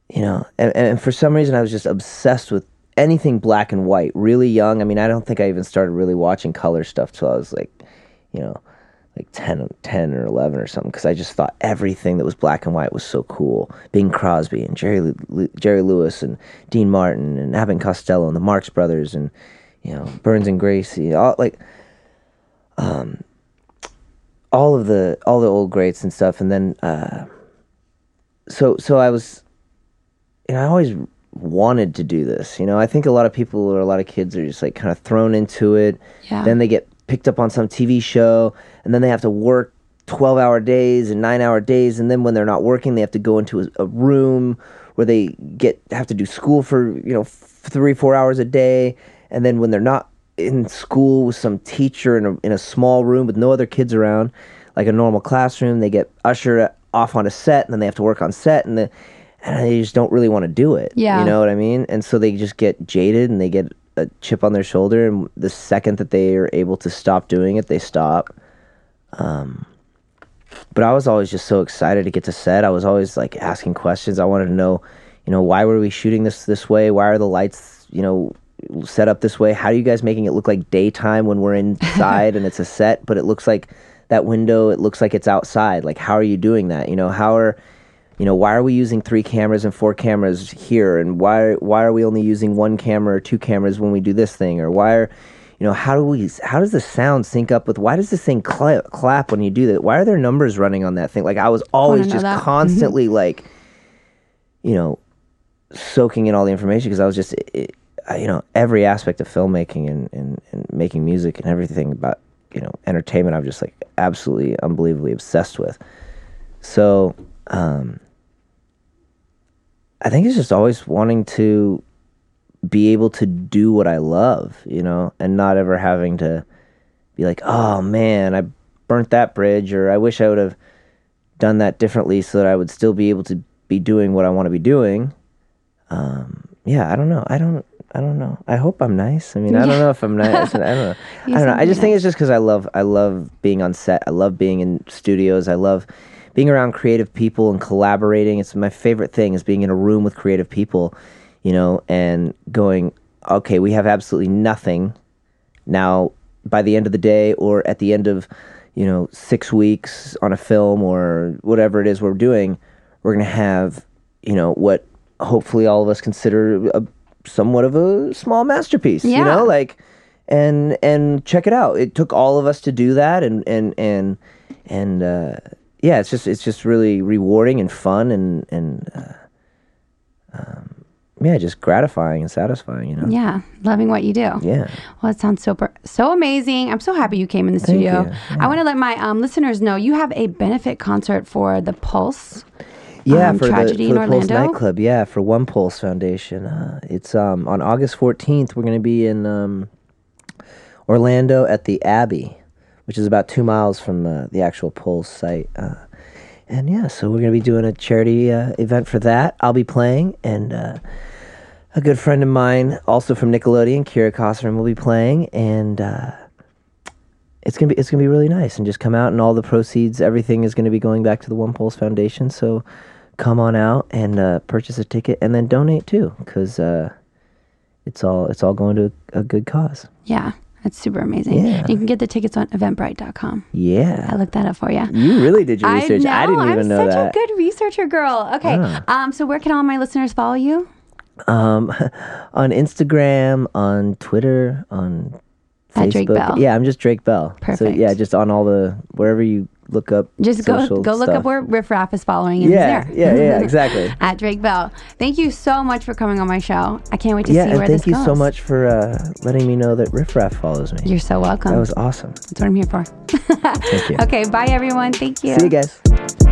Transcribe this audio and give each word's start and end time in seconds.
you 0.08 0.20
know, 0.20 0.44
and, 0.58 0.74
and 0.76 1.00
for 1.00 1.10
some 1.10 1.34
reason 1.34 1.54
I 1.54 1.60
was 1.62 1.70
just 1.70 1.86
obsessed 1.86 2.50
with 2.52 2.66
anything 2.98 3.38
black 3.38 3.72
and 3.72 3.86
white. 3.86 4.12
Really 4.14 4.48
young. 4.48 4.82
I 4.82 4.84
mean, 4.84 4.98
I 4.98 5.08
don't 5.08 5.26
think 5.26 5.40
I 5.40 5.48
even 5.48 5.64
started 5.64 5.92
really 5.92 6.14
watching 6.14 6.52
color 6.52 6.84
stuff 6.84 7.12
till 7.12 7.30
I 7.30 7.36
was 7.36 7.52
like, 7.54 7.70
you 8.32 8.40
know, 8.40 8.60
like 9.16 9.28
10, 9.32 9.68
10 9.82 10.12
or 10.14 10.26
11 10.26 10.58
or 10.58 10.66
something 10.66 10.90
because 10.90 11.06
I 11.06 11.14
just 11.14 11.32
thought 11.32 11.54
everything 11.62 12.18
that 12.18 12.24
was 12.26 12.34
black 12.34 12.66
and 12.66 12.74
white 12.74 12.92
was 12.92 13.02
so 13.04 13.22
cool. 13.24 13.70
Bing 13.92 14.10
Crosby 14.10 14.62
and 14.62 14.76
Jerry 14.76 15.14
Jerry 15.58 15.80
Lewis 15.82 16.22
and 16.22 16.36
Dean 16.68 16.90
Martin 16.90 17.38
and 17.38 17.56
Abbott 17.56 17.72
and 17.72 17.80
Costello 17.80 18.26
and 18.26 18.36
the 18.36 18.40
Marx 18.40 18.68
Brothers 18.68 19.14
and 19.14 19.30
you 19.82 19.94
know 19.94 20.04
Burns 20.22 20.46
and 20.46 20.60
Gracie, 20.60 21.14
all 21.14 21.34
like 21.38 21.58
um 22.78 23.22
all 24.52 24.74
of 24.78 24.86
the 24.86 25.18
all 25.26 25.40
the 25.40 25.48
old 25.48 25.70
greats 25.70 26.02
and 26.02 26.12
stuff. 26.12 26.40
And 26.40 26.50
then 26.50 26.76
uh, 26.82 27.26
so 28.48 28.76
so 28.78 28.98
I 28.98 29.10
was 29.10 29.42
you 30.48 30.54
know 30.54 30.62
I 30.62 30.66
always 30.66 30.94
wanted 31.32 31.94
to 31.96 32.04
do 32.04 32.24
this. 32.24 32.60
You 32.60 32.66
know 32.66 32.78
I 32.78 32.86
think 32.86 33.06
a 33.06 33.10
lot 33.10 33.26
of 33.26 33.32
people 33.32 33.60
or 33.60 33.80
a 33.80 33.86
lot 33.86 34.00
of 34.00 34.06
kids 34.06 34.36
are 34.36 34.46
just 34.46 34.62
like 34.62 34.74
kind 34.74 34.90
of 34.90 34.98
thrown 34.98 35.34
into 35.34 35.74
it. 35.74 36.00
Yeah. 36.30 36.44
Then 36.44 36.58
they 36.58 36.68
get 36.68 36.88
picked 37.06 37.26
up 37.28 37.38
on 37.38 37.50
some 37.50 37.68
TV 37.68 38.02
show, 38.02 38.54
and 38.84 38.94
then 38.94 39.02
they 39.02 39.08
have 39.08 39.22
to 39.22 39.30
work 39.30 39.74
12 40.06 40.38
hour 40.38 40.60
days 40.60 41.10
and 41.10 41.22
9 41.22 41.40
hour 41.40 41.60
days 41.60 42.00
and 42.00 42.10
then 42.10 42.22
when 42.22 42.34
they're 42.34 42.44
not 42.44 42.64
working 42.64 42.96
they 42.96 43.00
have 43.00 43.10
to 43.12 43.20
go 43.20 43.38
into 43.38 43.60
a, 43.60 43.66
a 43.76 43.86
room 43.86 44.58
where 44.96 45.04
they 45.04 45.28
get 45.56 45.80
have 45.92 46.08
to 46.08 46.14
do 46.14 46.26
school 46.26 46.62
for 46.62 46.98
you 46.98 47.12
know 47.12 47.20
f- 47.20 47.28
3 47.28 47.94
4 47.94 48.14
hours 48.14 48.38
a 48.40 48.44
day 48.44 48.96
and 49.30 49.44
then 49.44 49.60
when 49.60 49.70
they're 49.70 49.80
not 49.80 50.10
in 50.46 50.68
school 50.68 51.26
with 51.26 51.36
some 51.36 51.58
teacher 51.60 52.16
in 52.18 52.26
a, 52.26 52.36
in 52.42 52.52
a 52.52 52.58
small 52.58 53.04
room 53.04 53.26
with 53.26 53.36
no 53.36 53.50
other 53.52 53.66
kids 53.66 53.94
around 53.94 54.30
like 54.76 54.86
a 54.86 54.92
normal 54.92 55.20
classroom 55.20 55.80
they 55.80 55.90
get 55.90 56.10
ushered 56.24 56.68
off 56.94 57.14
on 57.16 57.26
a 57.26 57.30
set 57.30 57.64
and 57.66 57.72
then 57.72 57.80
they 57.80 57.86
have 57.86 57.94
to 57.94 58.02
work 58.02 58.20
on 58.22 58.32
set 58.32 58.64
and 58.66 58.76
the 58.78 58.90
and 59.44 59.58
they 59.66 59.80
just 59.80 59.94
don't 59.94 60.12
really 60.12 60.28
want 60.28 60.42
to 60.44 60.48
do 60.48 60.74
it 60.76 60.92
Yeah. 60.96 61.18
you 61.20 61.24
know 61.26 61.40
what 61.40 61.48
i 61.48 61.54
mean 61.54 61.86
and 61.88 62.04
so 62.04 62.18
they 62.18 62.32
just 62.36 62.56
get 62.56 62.86
jaded 62.86 63.30
and 63.30 63.40
they 63.40 63.48
get 63.48 63.72
a 63.96 64.08
chip 64.20 64.42
on 64.44 64.52
their 64.52 64.64
shoulder 64.64 65.06
and 65.08 65.28
the 65.36 65.50
second 65.50 65.98
that 65.98 66.10
they 66.10 66.36
are 66.36 66.48
able 66.52 66.76
to 66.78 66.88
stop 66.90 67.28
doing 67.28 67.56
it 67.56 67.66
they 67.66 67.78
stop 67.78 68.34
Um, 69.14 69.66
but 70.74 70.84
I 70.84 70.92
was 70.92 71.06
always 71.06 71.30
just 71.30 71.46
so 71.46 71.60
excited 71.60 72.04
to 72.04 72.10
get 72.10 72.24
to 72.24 72.32
set. 72.32 72.64
I 72.64 72.70
was 72.70 72.84
always 72.84 73.16
like 73.16 73.36
asking 73.36 73.74
questions. 73.74 74.18
I 74.18 74.24
wanted 74.24 74.46
to 74.46 74.52
know, 74.52 74.82
you 75.26 75.30
know, 75.30 75.42
why 75.42 75.64
were 75.64 75.78
we 75.80 75.88
shooting 75.90 76.24
this 76.24 76.44
this 76.46 76.68
way? 76.68 76.90
Why 76.90 77.06
are 77.06 77.18
the 77.18 77.26
lights, 77.28 77.86
you 77.90 78.02
know, 78.02 78.34
set 78.84 79.08
up 79.08 79.20
this 79.20 79.38
way? 79.38 79.52
How 79.52 79.68
are 79.68 79.72
you 79.72 79.82
guys 79.82 80.02
making 80.02 80.26
it 80.26 80.32
look 80.32 80.48
like 80.48 80.70
daytime 80.70 81.26
when 81.26 81.40
we're 81.40 81.54
inside 81.54 82.36
and 82.36 82.46
it's 82.46 82.60
a 82.60 82.64
set, 82.64 83.04
but 83.06 83.16
it 83.16 83.24
looks 83.24 83.46
like 83.46 83.68
that 84.08 84.24
window, 84.24 84.68
it 84.68 84.78
looks 84.78 85.00
like 85.00 85.14
it's 85.14 85.28
outside. 85.28 85.84
Like 85.84 85.98
how 85.98 86.14
are 86.14 86.22
you 86.22 86.36
doing 86.36 86.68
that? 86.68 86.88
You 86.88 86.96
know, 86.96 87.08
how 87.08 87.36
are 87.36 87.56
you 88.18 88.26
know, 88.26 88.34
why 88.34 88.54
are 88.54 88.62
we 88.62 88.74
using 88.74 89.02
three 89.02 89.22
cameras 89.22 89.64
and 89.64 89.74
four 89.74 89.94
cameras 89.94 90.50
here 90.50 90.98
and 90.98 91.18
why 91.18 91.54
why 91.54 91.82
are 91.82 91.92
we 91.92 92.04
only 92.04 92.20
using 92.20 92.56
one 92.56 92.76
camera 92.76 93.16
or 93.16 93.20
two 93.20 93.38
cameras 93.38 93.80
when 93.80 93.90
we 93.90 94.00
do 94.00 94.12
this 94.12 94.36
thing 94.36 94.60
or 94.60 94.70
why 94.70 94.92
are 94.92 95.10
you 95.58 95.66
know 95.68 95.72
how 95.72 95.94
do 95.94 96.04
we 96.04 96.28
how 96.42 96.58
does 96.58 96.72
the 96.72 96.80
sound 96.80 97.24
sync 97.24 97.52
up 97.52 97.68
with 97.68 97.78
why 97.78 97.94
does 97.94 98.10
this 98.10 98.24
thing 98.24 98.42
cla 98.42 98.82
clap 98.90 99.30
when 99.30 99.40
you 99.40 99.50
do 99.50 99.66
that 99.68 99.84
why 99.84 99.96
are 99.96 100.04
there 100.04 100.18
numbers 100.18 100.58
running 100.58 100.84
on 100.84 100.96
that 100.96 101.08
thing 101.08 101.22
like 101.22 101.36
i 101.36 101.48
was 101.48 101.62
always 101.72 102.06
know 102.06 102.12
just 102.14 102.22
that. 102.22 102.42
constantly 102.42 103.06
like 103.06 103.44
you 104.62 104.74
know 104.74 104.98
soaking 105.72 106.26
in 106.26 106.34
all 106.34 106.44
the 106.44 106.50
information 106.50 106.90
because 106.90 106.98
i 106.98 107.06
was 107.06 107.14
just 107.14 107.32
i 107.54 107.60
uh, 107.60 107.66
you 108.18 108.26
know 108.26 108.42
every 108.54 108.84
aspect 108.84 109.20
of 109.20 109.28
filmmaking 109.28 109.88
and, 109.88 110.08
and, 110.12 110.40
and 110.50 110.66
making 110.72 111.04
music 111.04 111.38
and 111.38 111.46
everything 111.46 111.92
about 111.92 112.18
you 112.52 112.60
know 112.60 112.72
entertainment 112.86 113.36
i'm 113.36 113.44
just 113.44 113.62
like 113.62 113.74
absolutely 113.98 114.58
unbelievably 114.60 115.12
obsessed 115.12 115.58
with. 115.58 115.78
So 116.60 117.14
um 117.48 117.98
i 120.00 120.08
think 120.08 120.26
it's 120.26 120.36
just 120.36 120.52
always 120.52 120.86
wanting 120.86 121.24
to 121.24 121.82
be 122.68 122.92
able 122.92 123.10
to 123.10 123.26
do 123.26 123.72
what 123.72 123.88
i 123.88 123.96
love 123.96 124.56
you 124.64 124.82
know 124.82 125.12
and 125.18 125.36
not 125.36 125.56
ever 125.56 125.76
having 125.76 126.16
to 126.16 126.44
be 127.16 127.24
like 127.24 127.40
oh 127.44 127.82
man 127.82 128.34
i 128.34 128.42
burnt 128.86 129.10
that 129.10 129.34
bridge 129.34 129.72
or 129.72 129.90
i 129.90 129.96
wish 129.96 130.20
i 130.20 130.28
would 130.28 130.38
have 130.38 130.54
done 131.38 131.58
that 131.58 131.80
differently 131.80 132.22
so 132.22 132.38
that 132.38 132.46
i 132.46 132.54
would 132.54 132.70
still 132.70 132.92
be 132.92 133.10
able 133.10 133.24
to 133.24 133.36
be 133.66 133.80
doing 133.80 134.12
what 134.12 134.24
i 134.24 134.30
want 134.30 134.46
to 134.46 134.50
be 134.50 134.58
doing. 134.58 135.12
Um 135.90 136.48
yeah 136.64 136.92
i 136.92 136.96
don't 136.96 137.08
know. 137.08 137.24
I 137.26 137.38
don't 137.38 137.66
I 137.94 138.00
don't 138.00 138.18
know. 138.18 138.38
I 138.46 138.56
hope 138.56 138.80
I'm 138.80 138.96
nice. 138.96 139.36
I 139.36 139.40
mean, 139.40 139.54
I 139.54 139.66
don't 139.66 139.78
know 139.78 139.90
if 139.90 140.02
I'm 140.02 140.16
nice. 140.16 140.54
I 140.54 140.58
don't 140.58 140.76
know. 140.76 140.94
I 141.26 141.30
don't 141.30 141.46
know. 141.46 141.56
I 141.56 141.66
just 141.66 141.80
think 141.80 141.94
it's 141.94 142.02
just 142.02 142.16
because 142.16 142.30
I 142.30 142.38
love 142.38 142.66
I 142.72 142.82
love 142.82 143.30
being 143.42 143.60
on 143.60 143.74
set. 143.74 144.02
I 144.06 144.10
love 144.10 144.38
being 144.38 144.60
in 144.60 144.82
studios. 144.88 145.46
I 145.46 145.54
love 145.54 145.86
being 146.34 146.48
around 146.48 146.72
creative 146.72 147.12
people 147.12 147.50
and 147.50 147.60
collaborating. 147.60 148.38
It's 148.38 148.54
my 148.54 148.70
favorite 148.70 149.12
thing 149.12 149.34
is 149.34 149.42
being 149.42 149.62
in 149.62 149.68
a 149.68 149.74
room 149.74 150.04
with 150.04 150.16
creative 150.16 150.48
people, 150.48 150.94
you 151.42 151.52
know, 151.52 151.82
and 151.88 152.32
going, 152.50 152.92
okay, 153.30 153.58
we 153.58 153.72
have 153.72 153.86
absolutely 153.86 154.28
nothing. 154.28 154.94
Now, 155.66 156.12
by 156.46 156.62
the 156.62 156.76
end 156.76 156.86
of 156.86 156.92
the 156.92 156.98
day, 156.98 157.34
or 157.34 157.66
at 157.68 157.78
the 157.78 157.92
end 157.92 158.06
of, 158.06 158.26
you 158.74 158.86
know, 158.86 159.08
six 159.12 159.52
weeks 159.52 160.16
on 160.22 160.32
a 160.32 160.36
film 160.36 160.82
or 160.82 161.36
whatever 161.42 161.80
it 161.80 161.86
is 161.86 162.00
we're 162.00 162.14
doing, 162.14 162.58
we're 163.02 163.12
gonna 163.12 163.24
have, 163.24 163.84
you 164.22 164.34
know, 164.34 164.54
what 164.54 164.86
hopefully 165.20 165.66
all 165.66 165.82
of 165.82 165.88
us 165.88 166.00
consider 166.00 166.68
a 166.70 166.82
somewhat 167.26 167.64
of 167.64 167.74
a 167.74 168.12
small 168.14 168.44
masterpiece 168.44 169.04
you 169.04 169.24
know 169.24 169.44
like 169.44 169.76
and 170.28 170.76
and 170.82 171.24
check 171.24 171.46
it 171.46 171.52
out 171.52 171.78
it 171.78 171.94
took 171.94 172.12
all 172.12 172.38
of 172.38 172.46
us 172.46 172.60
to 172.60 172.72
do 172.72 172.94
that 172.94 173.22
and 173.22 173.42
and 173.46 173.74
and 173.78 174.16
and 174.66 175.02
uh 175.02 175.34
yeah 175.82 175.98
it's 176.00 176.10
just 176.10 176.26
it's 176.26 176.42
just 176.44 176.64
really 176.64 177.02
rewarding 177.02 177.60
and 177.60 177.70
fun 177.72 178.10
and 178.10 178.44
and 178.50 178.88
uh, 178.94 179.12
um, 180.34 180.84
yeah 181.20 181.38
just 181.38 181.60
gratifying 181.60 182.22
and 182.22 182.30
satisfying 182.30 182.88
you 182.90 182.96
know 182.96 183.06
Yeah, 183.08 183.42
loving 183.62 183.88
what 183.88 184.02
you 184.02 184.12
do. 184.12 184.30
yeah 184.42 184.68
Well, 185.02 185.12
it 185.12 185.20
sounds 185.20 185.42
super 185.42 185.72
so 185.84 186.12
amazing. 186.12 186.70
I'm 186.72 186.80
so 186.80 186.94
happy 186.94 187.18
you 187.18 187.26
came 187.26 187.46
in 187.48 187.54
the 187.54 187.60
studio. 187.60 188.04
you. 188.04 188.36
I 188.40 188.46
want 188.48 188.58
to 188.58 188.64
let 188.64 188.76
my 188.76 188.94
um, 188.96 189.20
listeners 189.20 189.60
know 189.60 189.76
you 189.76 189.94
have 189.94 190.12
a 190.16 190.26
benefit 190.28 190.78
concert 190.78 191.26
for 191.26 191.60
the 191.60 191.72
Pulse. 191.74 192.44
Yeah, 193.04 193.30
um, 193.30 193.38
for 193.38 193.48
tragedy 193.48 193.86
the, 193.88 193.94
for 193.94 194.02
in 194.02 194.10
the 194.10 194.16
Pulse 194.16 194.30
Orlando? 194.30 194.52
nightclub. 194.52 194.78
Yeah, 194.78 195.04
for 195.04 195.20
One 195.20 195.46
Pulse 195.46 195.80
Foundation. 195.80 196.46
Uh, 196.46 196.80
it's 196.84 197.14
um 197.14 197.48
on 197.48 197.60
August 197.62 197.96
fourteenth. 197.96 198.54
We're 198.54 198.62
going 198.62 198.74
to 198.78 198.80
be 198.80 199.06
in 199.06 199.26
um, 199.26 199.68
Orlando 200.88 201.44
at 201.44 201.64
the 201.64 201.82
Abbey, 201.84 202.36
which 202.84 202.98
is 202.98 203.06
about 203.06 203.28
two 203.28 203.42
miles 203.42 203.80
from 203.80 204.06
uh, 204.06 204.26
the 204.30 204.42
actual 204.42 204.70
Pulse 204.70 205.08
site. 205.08 205.48
Uh, 205.56 205.74
and 206.48 206.68
yeah, 206.68 206.86
so 206.86 207.10
we're 207.10 207.20
going 207.20 207.32
to 207.32 207.38
be 207.38 207.40
doing 207.40 207.64
a 207.64 207.72
charity 207.72 208.30
uh, 208.30 208.52
event 208.58 208.86
for 208.86 208.98
that. 209.00 209.36
I'll 209.40 209.52
be 209.52 209.64
playing, 209.64 210.16
and 210.22 210.52
uh, 210.52 210.78
a 211.74 211.80
good 211.80 211.98
friend 211.98 212.22
of 212.22 212.28
mine, 212.28 212.78
also 212.86 213.14
from 213.14 213.32
Nickelodeon, 213.32 213.84
Kira 213.84 214.12
Kosarin, 214.12 214.56
will 214.56 214.64
be 214.64 214.74
playing, 214.74 215.28
and. 215.30 215.80
It's 217.42 217.58
gonna 217.58 217.74
be 217.74 217.78
it's 217.78 217.90
gonna 217.90 218.02
be 218.02 218.08
really 218.08 218.28
nice 218.28 218.56
and 218.56 218.66
just 218.66 218.80
come 218.80 218.94
out 218.94 219.12
and 219.12 219.20
all 219.20 219.34
the 219.34 219.42
proceeds 219.42 220.00
everything 220.00 220.44
is 220.44 220.54
gonna 220.54 220.70
be 220.70 220.78
going 220.78 221.02
back 221.02 221.20
to 221.22 221.28
the 221.28 221.34
One 221.34 221.52
Pulse 221.52 221.76
Foundation. 221.76 222.30
So 222.30 222.64
come 223.16 223.38
on 223.38 223.56
out 223.56 223.86
and 223.90 224.18
uh, 224.18 224.38
purchase 224.40 224.78
a 224.78 224.84
ticket 224.84 225.18
and 225.20 225.34
then 225.34 225.46
donate 225.46 225.86
too 225.86 226.14
because 226.18 226.58
uh, 226.58 226.92
it's 227.86 228.04
all 228.04 228.26
it's 228.26 228.42
all 228.42 228.54
going 228.54 228.76
to 228.76 228.92
a, 229.12 229.22
good 229.22 229.46
cause. 229.46 229.86
Yeah, 230.04 230.32
that's 230.62 230.78
super 230.78 231.00
amazing. 231.00 231.44
Yeah. 231.44 231.66
You 231.68 231.76
can 231.76 231.86
get 231.86 231.98
the 231.98 232.06
tickets 232.06 232.36
on 232.36 232.46
eventbrite.com. 232.48 233.44
Yeah. 233.52 234.08
I 234.10 234.16
looked 234.16 234.32
that 234.32 234.46
up 234.46 234.56
for 234.56 234.70
you. 234.70 234.86
you 234.92 235.20
really 235.22 235.44
did 235.44 235.60
your 235.60 235.72
research. 235.74 236.04
I, 236.06 236.26
didn't 236.26 236.48
even 236.48 236.58
I'm 236.60 236.68
know 236.68 236.86
such 236.86 236.94
that. 236.94 237.08
a 237.08 237.12
good 237.12 237.36
researcher 237.36 237.86
girl. 237.86 238.30
Okay. 238.36 238.56
Ah. 238.58 238.84
Um, 238.86 239.12
so 239.12 239.26
where 239.26 239.38
can 239.40 239.52
all 239.52 239.62
my 239.62 239.78
listeners 239.78 240.12
follow 240.12 240.34
you? 240.34 240.68
um, 241.28 241.70
on 242.34 242.50
Instagram, 242.50 243.46
on 243.54 243.96
Twitter, 243.96 244.66
on 244.70 245.20
At 245.74 245.88
Facebook. 245.88 245.92
Drake 245.92 246.08
Bell. 246.08 246.38
Yeah, 246.38 246.54
I'm 246.54 246.64
just 246.64 246.78
Drake 246.78 247.04
Bell. 247.04 247.36
Perfect. 247.40 247.58
So 247.58 247.68
yeah, 247.68 247.94
just 247.94 248.14
on 248.14 248.30
all 248.30 248.44
the 248.44 248.76
wherever 248.92 249.22
you 249.22 249.48
look 249.68 249.90
up. 249.90 250.08
Just 250.20 250.44
go 250.44 250.66
go 250.68 250.94
look 250.94 251.06
stuff. 251.06 251.18
up 251.18 251.24
where 251.24 251.40
Riff 251.40 251.70
Raff 251.70 251.94
is 251.94 252.04
following 252.04 252.42
and 252.42 252.52
Yeah, 252.52 252.84
he's 252.84 252.96
there. 252.96 253.16
yeah, 253.16 253.38
yeah, 253.38 253.40
exactly. 253.42 253.92
At 254.00 254.18
Drake 254.18 254.42
Bell. 254.42 254.70
Thank 254.98 255.18
you 255.18 255.30
so 255.30 255.64
much 255.64 255.84
for 255.84 255.94
coming 255.94 256.20
on 256.20 256.28
my 256.28 256.38
show. 256.38 256.80
I 256.92 256.96
can't 256.96 257.16
wait 257.16 257.26
to 257.26 257.32
yeah, 257.32 257.44
see 257.44 257.50
and 257.50 257.58
where 257.58 257.66
thank 257.66 257.86
you 257.86 257.94
so 258.04 258.14
much 258.14 258.40
for 258.40 258.66
uh, 258.66 258.98
letting 259.22 259.46
me 259.46 259.56
know 259.56 259.74
that 259.74 259.92
Riff 259.92 260.14
Raff 260.14 260.34
follows 260.36 260.72
me. 260.72 260.80
You're 260.84 260.98
so 260.98 261.20
welcome. 261.20 261.52
that 261.52 261.58
was 261.58 261.72
awesome. 261.74 262.10
That's 262.12 262.32
what 262.40 262.42
I'm 262.42 262.54
here 262.54 262.66
for. 262.66 262.84
Thank 263.08 263.90
you. 263.90 263.96
okay, 264.00 264.28
bye 264.28 264.46
everyone. 264.46 264.92
Thank 264.92 265.24
you. 265.24 265.34
See 265.38 265.44
you 265.44 265.50
guys. 265.50 266.31